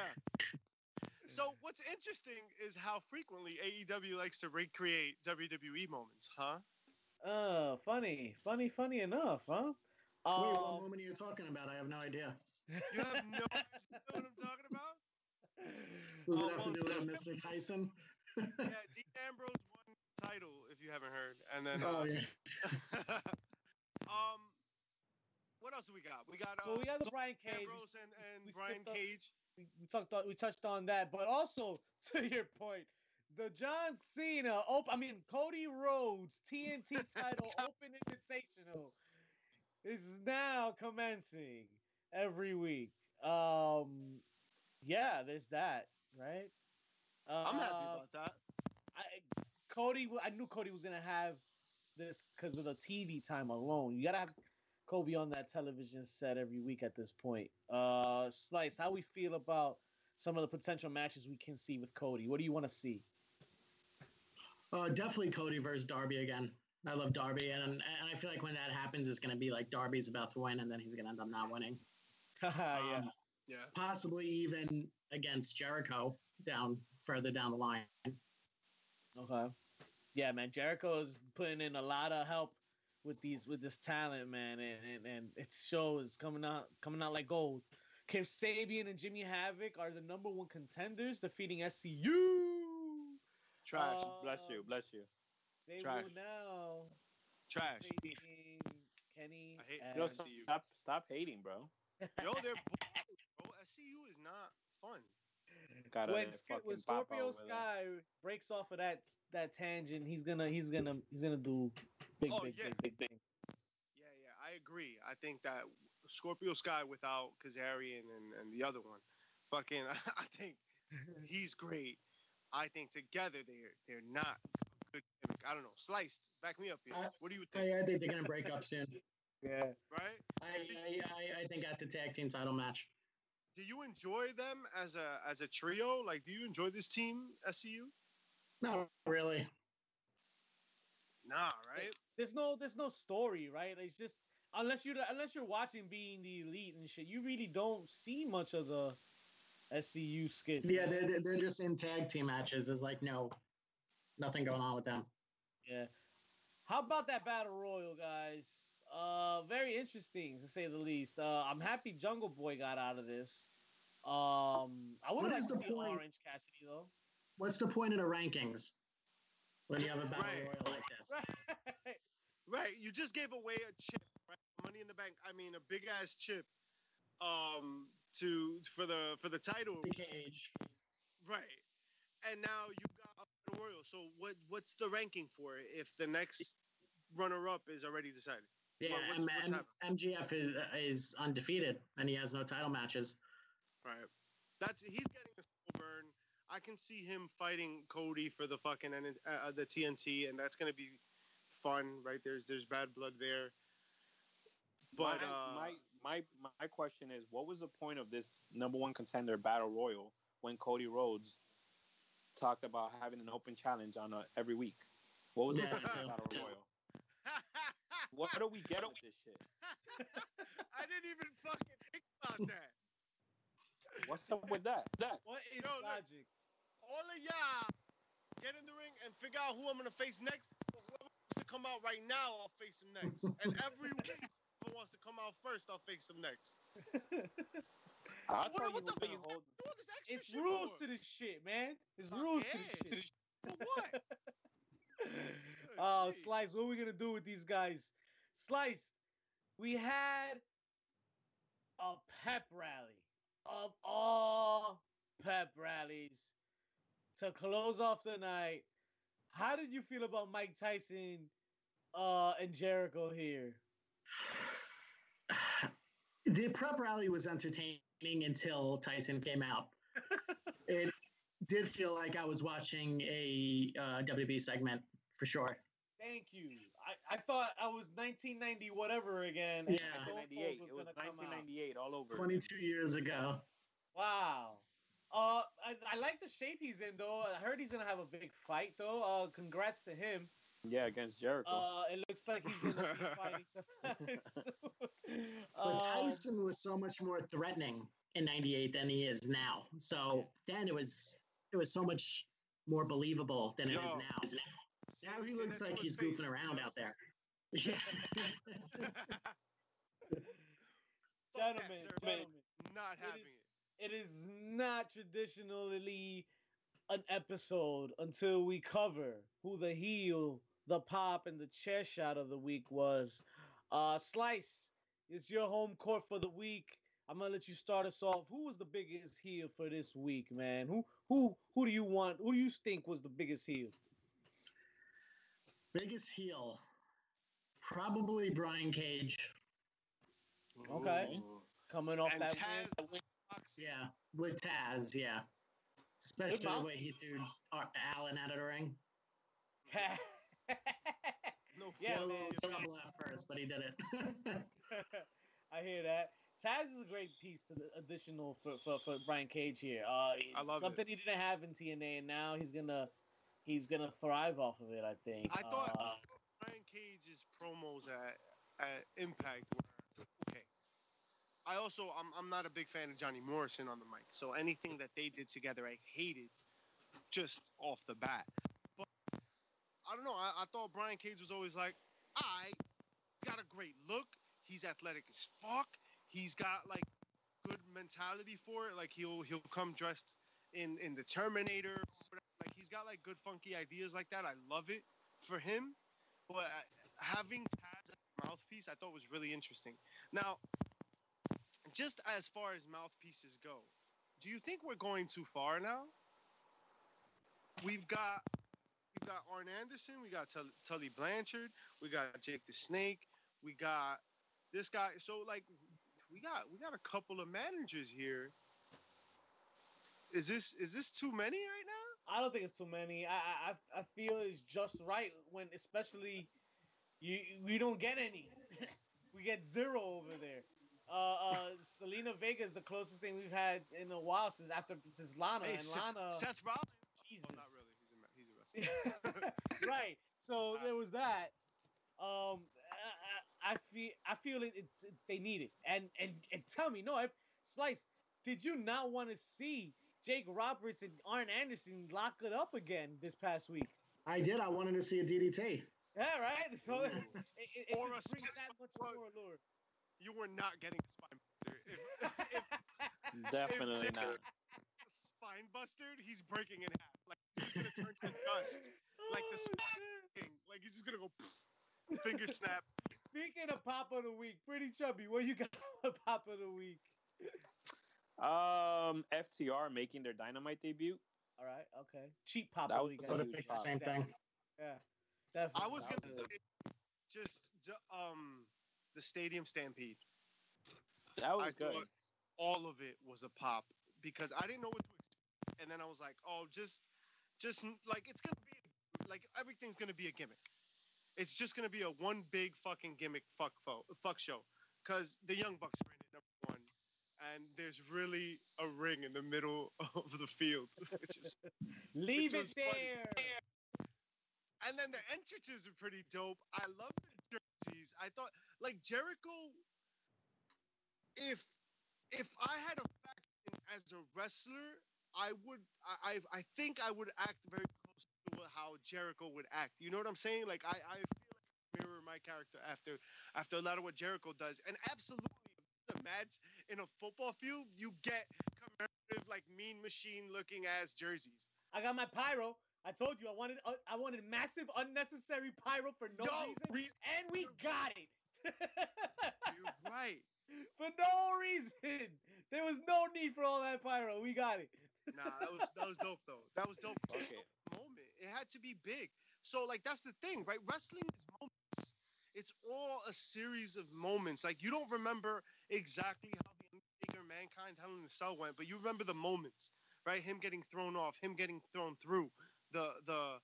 [1.28, 6.60] So what's interesting is how frequently AEW likes to recreate WWE moments, huh?
[7.26, 9.74] Oh, funny, funny, funny enough, huh?
[9.74, 9.76] Wait,
[10.26, 11.70] what Um, moment are you talking about?
[11.70, 12.36] I have no idea.
[12.68, 14.96] You have no idea what I'm talking about?
[16.28, 17.42] Does Oh, it have to do with Mr.
[17.42, 17.92] Tyson?
[18.38, 18.46] Yeah,
[18.96, 21.36] Dean Ambrose won title, if you haven't heard.
[21.56, 22.22] And then oh uh, yeah.
[24.08, 24.40] um
[25.60, 26.26] what else do we got?
[26.30, 27.60] We got uh, so we got the Brian Cage.
[27.62, 29.32] Ambrose and, and we Brian skipped up- Cage.
[29.58, 31.80] we, we talked on, we touched on that, but also
[32.12, 32.84] to your point,
[33.38, 38.92] the John Cena, open, I mean Cody Rhodes TNT title Open Invitational
[39.86, 41.66] is now commencing
[42.14, 42.92] every week.
[43.24, 44.22] Um,
[44.86, 45.88] yeah, there's that,
[46.20, 46.50] right?
[47.28, 48.34] Uh, I'm happy about that.
[48.96, 51.36] I, Cody, I knew Cody was gonna have
[51.98, 53.96] this because of the TV time alone.
[53.96, 54.34] You gotta have
[54.86, 57.50] Kobe on that television set every week at this point.
[57.70, 59.78] Uh, Slice, how we feel about
[60.18, 62.28] some of the potential matches we can see with Cody?
[62.28, 63.02] What do you want to see?
[64.74, 66.52] Uh, definitely Cody versus Darby again.
[66.88, 69.52] I love Darby, and and I feel like when that happens, it's going to be
[69.52, 71.78] like Darby's about to win, and then he's going to end up not winning.
[72.44, 72.80] yeah.
[72.98, 73.12] Um,
[73.48, 73.58] Yeah.
[73.76, 77.84] possibly even against Jericho down further down the line.
[79.18, 79.48] Okay.
[80.16, 80.52] Yeah, man.
[80.54, 82.54] Jericho is putting in a lot of help
[83.06, 87.14] with these with this talent, man, and and, and it shows coming out coming out
[87.14, 87.62] like gold.
[88.08, 92.53] Kip Sabian and Jimmy Havoc are the number one contenders, defeating SCU.
[93.66, 94.02] Trash.
[94.04, 94.64] Uh, bless you.
[94.68, 95.02] Bless you.
[95.68, 96.04] They Trash.
[96.04, 96.82] will now
[97.52, 97.82] Trash.
[98.02, 98.60] facing
[99.18, 99.58] Kenny.
[99.60, 100.44] I hate- and- Yo, SCU.
[100.44, 101.70] stop, stop hating, bro.
[102.02, 103.52] Yo, they're boring, bro.
[103.64, 104.52] SCU is not
[104.82, 105.00] fun.
[105.92, 107.48] Gotta when, Sk- when Scorpio over there.
[107.56, 107.84] Sky
[108.24, 109.02] breaks off of that
[109.32, 111.72] that tangent, he's gonna he's gonna he's gonna do
[112.20, 112.66] big Oh, big yeah.
[112.66, 113.10] big big big.
[113.98, 114.98] Yeah, yeah, I agree.
[115.10, 115.62] I think that
[116.08, 119.00] Scorpio Sky without Kazarian and, and the other one,
[119.52, 119.84] fucking,
[120.18, 120.56] I think
[121.26, 121.98] he's great.
[122.54, 125.04] I think together they're they're not a good.
[125.50, 125.76] I don't know.
[125.76, 126.94] Sliced, back me up here.
[126.98, 127.66] Uh, what do you think?
[127.66, 128.86] I, I think they're going to break up soon.
[129.46, 129.60] Yeah.
[129.92, 130.20] right?
[130.42, 132.88] I, I, I, I think at the tag team title match.
[133.58, 136.02] Do you enjoy them as a as a trio?
[136.02, 137.82] Like, do you enjoy this team, SCU?
[138.62, 139.46] Not really.
[141.26, 141.94] Nah, right?
[142.18, 143.76] There's no there's no story, right?
[143.78, 144.16] It's just
[144.56, 148.54] unless you're unless you're watching being the elite and shit, you really don't see much
[148.54, 148.96] of the
[149.76, 150.70] SCU skits.
[150.70, 150.90] Yeah, man.
[150.90, 152.70] they're, they're- they're just in tag team matches.
[152.70, 153.30] It's like no,
[154.20, 155.06] nothing going on with them.
[155.70, 155.86] Yeah.
[156.66, 158.46] How about that battle royal, guys?
[158.94, 161.18] Uh, very interesting to say the least.
[161.20, 163.48] Uh, I'm happy Jungle Boy got out of this.
[164.06, 165.90] Um, I would What like to the see point?
[165.90, 166.86] Orange Cassidy though.
[167.38, 168.74] What's the point of the rankings
[169.68, 170.44] when you have a battle Right.
[170.46, 171.12] royal like this?
[171.12, 171.96] Right.
[172.48, 172.74] Right.
[172.80, 174.38] You just gave away a chip, right?
[174.64, 175.14] Money in the bank.
[175.28, 176.46] I mean, a big ass chip.
[177.22, 177.88] Um,
[178.20, 180.52] to for the for the title, The cage.
[181.28, 181.42] right?
[182.32, 183.84] And now you got a battle royal.
[183.84, 186.56] So what what's the ranking for it if the next
[187.16, 188.44] runner up is already decided?
[188.80, 189.50] Yeah, Well, what's- M- what's
[189.84, 193.16] M- MJF is is undefeated and he has no title matches.
[193.86, 194.08] Right.
[194.60, 196.06] That's he's getting a slow burn.
[196.50, 200.56] I can see him fighting Cody for the fucking N- uh, the TNT, and that's
[200.56, 200.92] gonna be
[201.62, 202.20] fun, right?
[202.24, 203.52] There's there's bad blood there.
[204.96, 205.72] But my, uh, my
[206.04, 210.16] my my question is, what was the point of this number one contender battle royal
[210.42, 211.44] when Cody Rhodes
[212.36, 214.86] talked about having an open challenge on a, every week?
[215.34, 216.68] What was the Yeah, point of the battle royal?
[218.12, 219.42] What do we get with this shit?
[220.74, 222.76] I didn't even fucking think about that.
[224.08, 224.88] What's up with that?
[225.00, 225.84] That What is Yo, look.
[225.84, 226.28] logic?
[226.82, 227.70] All of y'all
[228.42, 230.54] get in the ring and figure out who I'm gonna face next.
[230.72, 233.24] Whoever wants to come out right now, I'll face him next.
[233.40, 234.30] And every week,
[234.64, 236.58] whoever wants to come out first, I'll face him next.
[238.30, 239.22] I'll What- tell you what the gonna fuck?
[239.32, 239.44] hold.
[239.60, 240.86] Do all this extra It's shit rules for?
[240.86, 241.76] to this shit, man.
[241.98, 242.62] It's Fuck rules yeah.
[242.84, 243.12] to this shit.
[243.46, 244.02] For what?
[245.80, 246.24] Oh, Gee.
[246.24, 247.82] Slice, what are we gonna do with these guys?
[248.48, 248.88] Slice,
[249.58, 250.40] we had
[251.80, 251.94] a
[252.24, 252.96] pep rally
[253.46, 254.82] of all
[255.26, 256.16] pep rallies
[257.20, 258.62] to close off the night.
[259.32, 261.18] How did you feel about Mike Tyson
[261.98, 263.56] uh, and Jericho here?
[266.26, 269.68] The prep rally was entertaining until Tyson came out.
[270.68, 270.90] it
[271.50, 274.82] did feel like I was watching a uh, WWE segment
[275.16, 275.58] for sure.
[276.00, 276.48] Thank you.
[276.84, 279.66] I, I thought I was 1990 whatever again.
[279.68, 279.84] Yeah.
[280.04, 280.52] Stone Cold 1998.
[280.52, 281.44] It was gonna come out.
[281.48, 282.16] 1998 all over.
[282.16, 283.36] 22 years ago.
[283.96, 284.60] Wow.
[285.14, 287.24] Uh, I, I like the shape he's in though.
[287.24, 289.04] I heard he's gonna have a big fight though.
[289.04, 290.28] Uh, congrats to him.
[290.64, 291.50] Yeah, against Jericho.
[291.50, 293.64] Uh, it looks like he's gonna be fighting some.
[295.56, 297.82] But um, Tyson was so much more threatening
[298.16, 299.64] in 98 than he is now.
[299.80, 301.16] So then it was
[301.52, 302.26] it was so much
[302.68, 303.98] more believable than it is Yo.
[303.98, 304.28] now.
[304.28, 304.38] Say-
[305.06, 306.96] Now he looks like his he's goofing around out there.
[307.54, 307.76] Yeah.
[311.38, 311.96] Gentlemen, sir.
[312.04, 312.26] gentlemen,
[312.76, 313.28] Not having is-
[313.80, 313.92] it.
[313.92, 316.26] it is not traditionally
[316.90, 322.30] an episode until we cover who the heel, the pop, and the chair shot of
[322.30, 323.22] the week was.
[323.72, 324.68] Uh, Slice,
[325.10, 326.80] it's your home court for the week.
[327.10, 328.26] I'm gonna let you start us off.
[328.30, 330.68] Who was the biggest heel for this week, man?
[330.68, 332.18] Who who who do you want?
[332.20, 333.70] Who do you think was the biggest heel?
[335.74, 336.60] Biggest heel.
[337.62, 339.18] Probably Brian Cage.
[340.70, 341.18] Okay.
[341.18, 341.42] Ooh.
[341.72, 343.02] Coming off And that Taz win.
[343.58, 343.90] Yeah.
[344.16, 345.20] With Taz, yeah.
[346.00, 347.20] Especially the way he threw
[347.52, 348.76] Ar- Allin out of the ring.
[351.58, 353.76] No Yeah, Got a little trouble at first, but he did it.
[355.54, 356.10] I hear that.
[356.44, 359.84] Taz is a great piece to the additional for, for, for Brian Cage here.
[359.88, 360.62] Uh, I love it.
[360.62, 362.88] something he didn't have in TNA, and now he's gonna
[363.46, 364.84] he's gonna thrive off of it.
[364.84, 365.30] I think.
[365.32, 365.96] I thought Uh,
[366.42, 368.18] Brian Cage's promos at,
[368.60, 369.46] at Impact
[369.98, 370.42] were okay.
[371.46, 374.34] I also I'm I'm not a big fan of Johnny Morrison on the mic, so
[374.34, 376.30] anything that they did together I hated
[377.10, 378.26] just off the bat.
[379.92, 380.16] I don't know.
[380.16, 381.76] I, I thought Brian Cage was always like,
[382.18, 384.08] I he's got a great look.
[384.46, 385.68] He's athletic as fuck.
[386.10, 386.84] He's got like
[387.48, 388.78] good mentality for it.
[388.78, 390.18] Like he'll he'll come dressed
[390.54, 391.84] in in the Terminator.
[392.12, 394.26] Like he's got like good funky ideas like that.
[394.26, 394.84] I love it
[395.22, 395.76] for him.
[396.30, 396.64] But uh,
[396.98, 397.94] having Taz
[398.26, 399.74] mouthpiece, I thought was really interesting.
[400.12, 400.38] Now,
[401.74, 403.64] just as far as mouthpieces go,
[404.22, 405.84] do you think we're going too far now?
[407.64, 408.22] We've got
[409.06, 411.52] got Arn Anderson, we got Tully, Tully Blanchard,
[411.82, 413.00] we got Jake the Snake,
[413.44, 413.98] we got
[414.54, 414.90] this guy.
[414.98, 415.44] So like,
[416.12, 418.32] we got we got a couple of managers here.
[420.12, 422.16] Is this is this too many right now?
[422.16, 423.06] I don't think it's too many.
[423.08, 426.28] I I I- feel it's just right when, especially,
[427.00, 428.30] you we don't get any.
[429.16, 430.44] we get zero over there.
[430.92, 431.38] Uh, uh,
[431.82, 435.46] Zelina Vega is the closest thing we've had in a while since after since Lana
[435.46, 436.12] Hey, and Lana.
[436.12, 436.68] Seth Rollins.
[437.10, 437.26] Jesus.
[437.32, 437.53] Oh,
[439.68, 439.98] right.
[440.28, 441.32] So there was that.
[442.02, 442.40] Um,
[443.44, 445.52] I, I I feel I feel it, it's, it's they need it.
[445.68, 447.12] And and and tell me, no, if
[447.56, 447.80] Slice,
[448.26, 449.74] did you not want to see
[450.06, 453.68] Jake Roberts and Arn Anderson lock it up again this past week?
[454.08, 454.40] I did.
[454.40, 455.64] I wanted to see a DDT.
[455.96, 456.50] Yeah, right.
[456.66, 456.92] So it,
[457.38, 459.38] it, it Or a brings split- that much well, more allure.
[460.00, 461.60] you were not getting a spine buster.
[461.68, 464.18] If, if Definitely Jake- not.
[464.92, 467.00] spine bustered, he's breaking in half.
[467.08, 468.70] Like he's gonna turn to dust.
[469.12, 469.84] Like the Oh, Spartan
[470.16, 470.24] shit.
[470.24, 470.32] King.
[470.50, 472.64] Like he's just gonna go pff, finger snap.
[473.10, 475.06] Speaking of pop of the week, pretty chubby.
[475.08, 475.50] What you got
[475.82, 476.80] for pop of the week?
[478.20, 480.98] Um, FTR making their Dynamite debut.
[481.40, 482.06] All right, okay.
[482.26, 483.10] Cheap pop That of the was week.
[483.10, 483.58] a I huge pop.
[483.58, 484.06] Same thing.
[484.60, 484.78] Yeah,
[485.34, 485.62] definitely.
[485.66, 486.72] I was gonna say
[487.12, 487.52] just
[487.94, 488.46] um
[488.96, 489.98] the Stadium Stampede.
[491.18, 491.86] That was I good.
[492.38, 493.66] all of it was a pop
[494.02, 496.82] because I didn't know what to expect, and then I was like, oh, just
[497.44, 500.46] just like it's gonna be like everything's gonna be a gimmick.
[501.18, 504.40] It's just gonna be a one big fucking gimmick fuck fo- fuck show
[504.84, 506.64] because the Young Bucks are in it number one,
[507.36, 511.38] and there's really a ring in the middle of the field, which is
[511.94, 512.88] Leave which it funny.
[513.18, 513.28] there.
[514.70, 516.40] and then the entrances are pretty dope.
[516.56, 516.96] I love
[517.32, 517.38] the
[517.68, 517.94] jerseys.
[518.02, 518.32] I thought
[518.62, 519.36] like Jericho.
[521.16, 521.44] If
[522.12, 524.82] if I had a faction as a wrestler,
[525.16, 525.60] I would.
[525.86, 529.72] I I, think I would act very close to how Jericho would act.
[529.80, 530.46] You know what I'm saying?
[530.48, 532.98] Like I I feel like I mirror my character after
[533.36, 535.28] after a lot of what Jericho does, and absolutely.
[535.88, 536.40] The match
[536.70, 541.48] in a football field, you get commemorative, like mean machine looking ass jerseys.
[541.74, 542.56] I got my pyro.
[542.86, 546.64] I told you I wanted uh, I wanted massive unnecessary pyro for no Yo, reason,
[546.72, 548.08] re- and we got it.
[548.46, 550.22] You're right.
[550.78, 552.08] for no reason.
[552.52, 554.22] There was no need for all that pyro.
[554.22, 554.70] We got it.
[555.12, 556.44] Nah, that was that was dope though.
[556.56, 556.98] That was dope.
[557.12, 557.42] Okay.
[557.72, 558.08] Moment.
[558.20, 559.10] It had to be big.
[559.42, 560.60] So like that's the thing, right?
[560.70, 561.96] Wrestling is moments.
[562.36, 564.44] It's all a series of moments.
[564.44, 568.68] Like you don't remember exactly how the Undertaker Mankind Hell in the Cell went, but
[568.68, 569.72] you remember the moments,
[570.06, 570.22] right?
[570.22, 572.30] Him getting thrown off, him getting thrown through
[572.72, 573.40] the the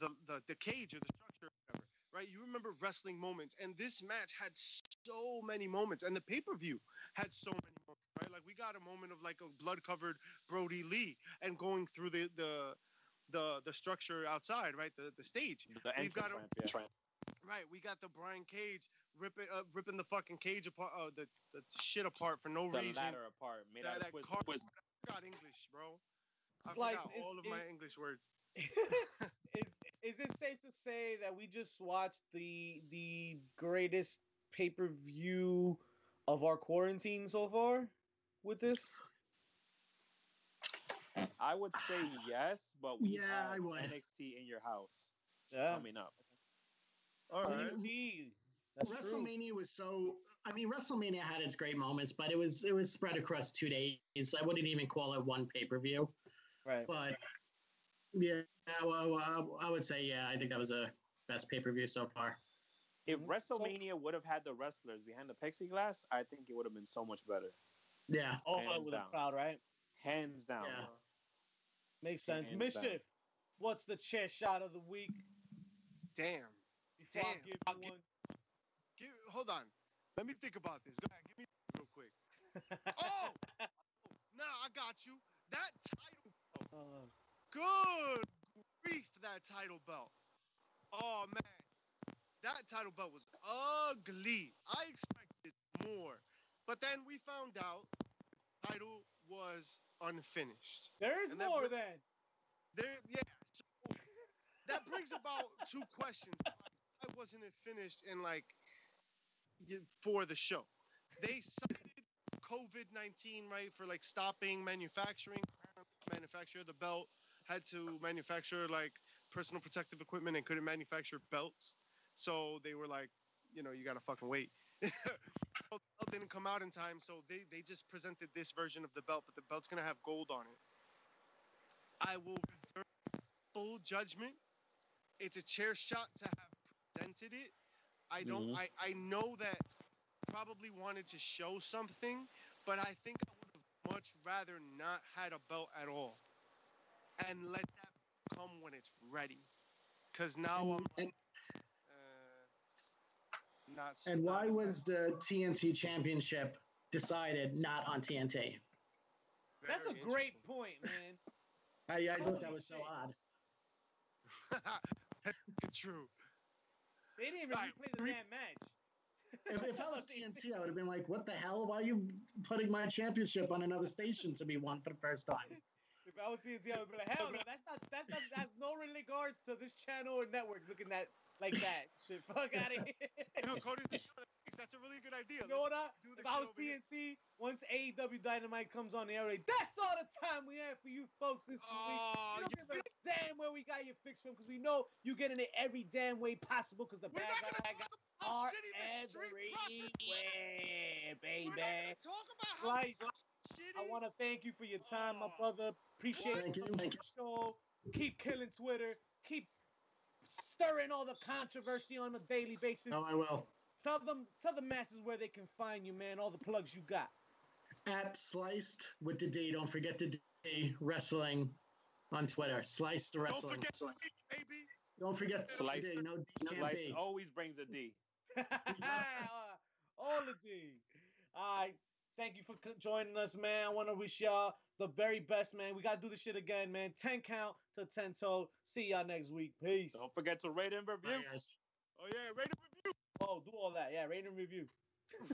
[0.00, 2.28] the the, the cage or the structure, or whatever, right?
[2.32, 6.56] You remember wrestling moments, and this match had so many moments, and the pay per
[6.56, 6.80] view
[7.14, 8.30] had so many moments, right?
[8.32, 10.16] Like we got a moment of like a blood covered
[10.48, 12.74] Brodie Lee and going through the the
[13.30, 14.90] the the structure outside, right?
[14.96, 15.66] The the stage.
[15.82, 17.30] The We've got entrance a- ramp, yeah.
[17.48, 18.86] Right, we got the Brian Cage
[19.18, 22.78] ripping uh, ripping the fucking cage apart, uh, the the shit apart for no The
[22.80, 23.02] reason.
[23.04, 25.98] ladder apart, made That, out that of Swiss- car- Swiss- I forgot English, bro.
[26.66, 28.30] I Slice, forgot is- all of is- my English words.
[28.56, 29.66] is
[30.02, 34.20] is it safe to say that we just watched the the greatest
[34.52, 35.78] pay per view
[36.28, 37.88] of our quarantine so far
[38.44, 38.96] with this?
[41.40, 43.80] I would say yes, but we Yeah, I have would.
[43.80, 44.94] NXT in your house
[45.52, 46.12] Yeah, coming up.
[47.30, 47.66] All right.
[47.66, 48.32] NXT.
[48.76, 48.98] That's true.
[49.24, 50.16] WrestleMania was so.
[50.44, 53.68] I mean, WrestleMania had its great moments, but it was it was spread across two
[53.68, 53.98] days.
[54.40, 56.12] I wouldn't even call it one pay per view.
[56.66, 56.86] Right.
[56.86, 57.16] But
[58.12, 58.42] yeah,
[58.82, 60.28] well, I, I would say yeah.
[60.28, 60.90] I think that was a
[61.28, 62.36] best pay per view so far.
[63.06, 63.26] If Mhm.
[63.26, 66.86] WrestleMania would have had the wrestlers behind the plexiglass, I think it would have been
[66.86, 67.52] so much better.
[68.08, 68.36] Yeah.
[68.46, 69.10] Oh, Hands with a down.
[69.10, 69.58] crowd, right?
[70.02, 70.64] Hands down.
[70.66, 70.84] Yeah.
[72.02, 72.46] Makes sense.
[72.48, 72.82] Hands Mischief.
[73.00, 73.08] down.
[73.58, 75.14] What's the chair shot of the week?
[76.16, 76.42] Damn.
[76.98, 77.42] before I Damn.
[77.44, 78.36] give I'll you give- one.
[78.98, 79.62] Give, hold on.
[80.16, 80.94] Let me think about this.
[81.00, 82.12] Go ahead, give me real quick.
[82.86, 83.30] Oh,
[83.60, 83.66] oh,
[84.38, 85.14] nah, I got you.
[85.50, 86.70] That title belt.
[86.72, 87.06] Uh,
[87.50, 88.24] Good
[88.84, 90.10] grief, that title belt.
[90.92, 93.26] Oh man, that title belt was
[93.90, 94.54] ugly.
[94.68, 95.52] I expected
[95.82, 96.18] more,
[96.66, 100.90] but then we found out the title was unfinished.
[101.00, 101.98] there is more br- then.
[102.76, 103.22] There, yeah.
[103.52, 103.64] So
[104.68, 106.34] that brings about two questions.
[106.44, 108.44] Why wasn't it finished in like
[110.02, 110.64] for the show?
[111.22, 111.78] They cited
[112.50, 115.42] COVID nineteen right for like stopping manufacturing.
[116.10, 117.08] Manufacturer the belt
[117.48, 118.92] had to manufacture like
[119.32, 121.76] personal protective equipment and couldn't manufacture belts.
[122.14, 123.10] So they were like,
[123.52, 124.50] you know, you gotta fucking wait.
[125.62, 127.00] so the belt didn't come out in time.
[127.00, 130.02] So they they just presented this version of the belt, but the belt's gonna have
[130.04, 130.58] gold on it.
[132.00, 132.38] I will
[132.76, 132.86] reserve
[133.54, 134.34] full judgment.
[135.20, 136.48] It's a chair shot to have
[136.94, 137.52] presented it.
[138.10, 138.46] I don't.
[138.46, 138.54] Mhm.
[138.54, 139.58] I I know that
[140.28, 142.28] probably wanted to show something,
[142.66, 146.20] but I think I would have much rather not had a belt at all,
[147.28, 149.46] and let that come when it's ready.
[150.14, 151.23] Cause now I'm And, and, uh,
[153.76, 153.96] not.
[154.06, 156.56] and why not- was the TNT championship
[156.92, 158.60] decided not on TNT?
[159.66, 161.18] That's a great point, man.
[161.88, 163.14] I, I thought that was so odd.
[165.74, 166.06] True.
[167.18, 168.58] They didn't even Right, replay the re- damn match.
[169.46, 171.66] If, if I was TNT, I would have been like, "What the hell?
[171.66, 172.08] Why are you
[172.44, 175.62] putting my championship on another station to be won for the first time?"
[176.06, 178.52] If I was TNT, I would be like, hell no, that's not that does that's
[178.60, 181.08] no regards to this channel or network looking at
[181.40, 181.84] like that.
[181.98, 182.94] Shit, fuck out of here.
[183.46, 183.82] No, Cody,
[184.56, 185.42] that's a really good idea.
[185.42, 185.72] You know what?
[185.72, 186.80] I, do if this I was over here.
[187.38, 191.06] Once AEW Dynamite comes on the air, that's all the time we have for you
[191.18, 191.68] folks this week.
[191.70, 194.58] Oh, We don't you give a damn where we got your fix from because we
[194.58, 197.72] know you're getting it every damn way possible because the We're bad not gonna guy
[197.78, 197.90] got
[198.26, 200.14] are shitty the street every profits were.
[200.14, 201.94] way, We're not baby.
[202.02, 202.94] talk about how Slice,
[203.52, 203.76] shitty.
[203.84, 205.72] I want to thank you for your time, my brother.
[205.98, 207.56] Appreciate Thank you you, thank the show.
[207.92, 208.94] Keep killing Twitter.
[209.28, 209.48] Keep
[210.28, 212.86] stirring all the controversy on a daily basis.
[212.86, 213.48] No, I will.
[213.82, 216.18] Tell them, tell the masses where they can find you, man.
[216.18, 217.10] All the plugs you got.
[217.86, 219.52] At sliced with the D.
[219.52, 221.50] Don't forget the D wrestling
[222.12, 222.62] on Twitter.
[222.62, 223.94] Sliced Don't forget wrestling.
[223.94, 224.66] forget, baby.
[224.98, 225.82] Don't forget the Slice.
[225.82, 226.00] D.
[226.00, 226.94] No D can't Slice be.
[226.96, 227.94] always brings a D.
[229.98, 230.80] all the D.
[231.34, 231.74] All right.
[232.16, 233.66] Thank you for joining us, man.
[233.66, 235.74] I want to wish y'all the very best, man.
[235.74, 236.90] We got to do this shit again, man.
[237.00, 238.48] 10 count to 10 toe.
[238.64, 239.52] See y'all next week.
[239.62, 239.92] Peace.
[239.92, 241.10] Don't forget to rate and review.
[241.10, 241.50] Bye, guys.
[242.00, 242.92] Oh yeah, rate and review.
[243.20, 243.90] Oh, do all that.
[243.92, 244.66] Yeah, rate and review.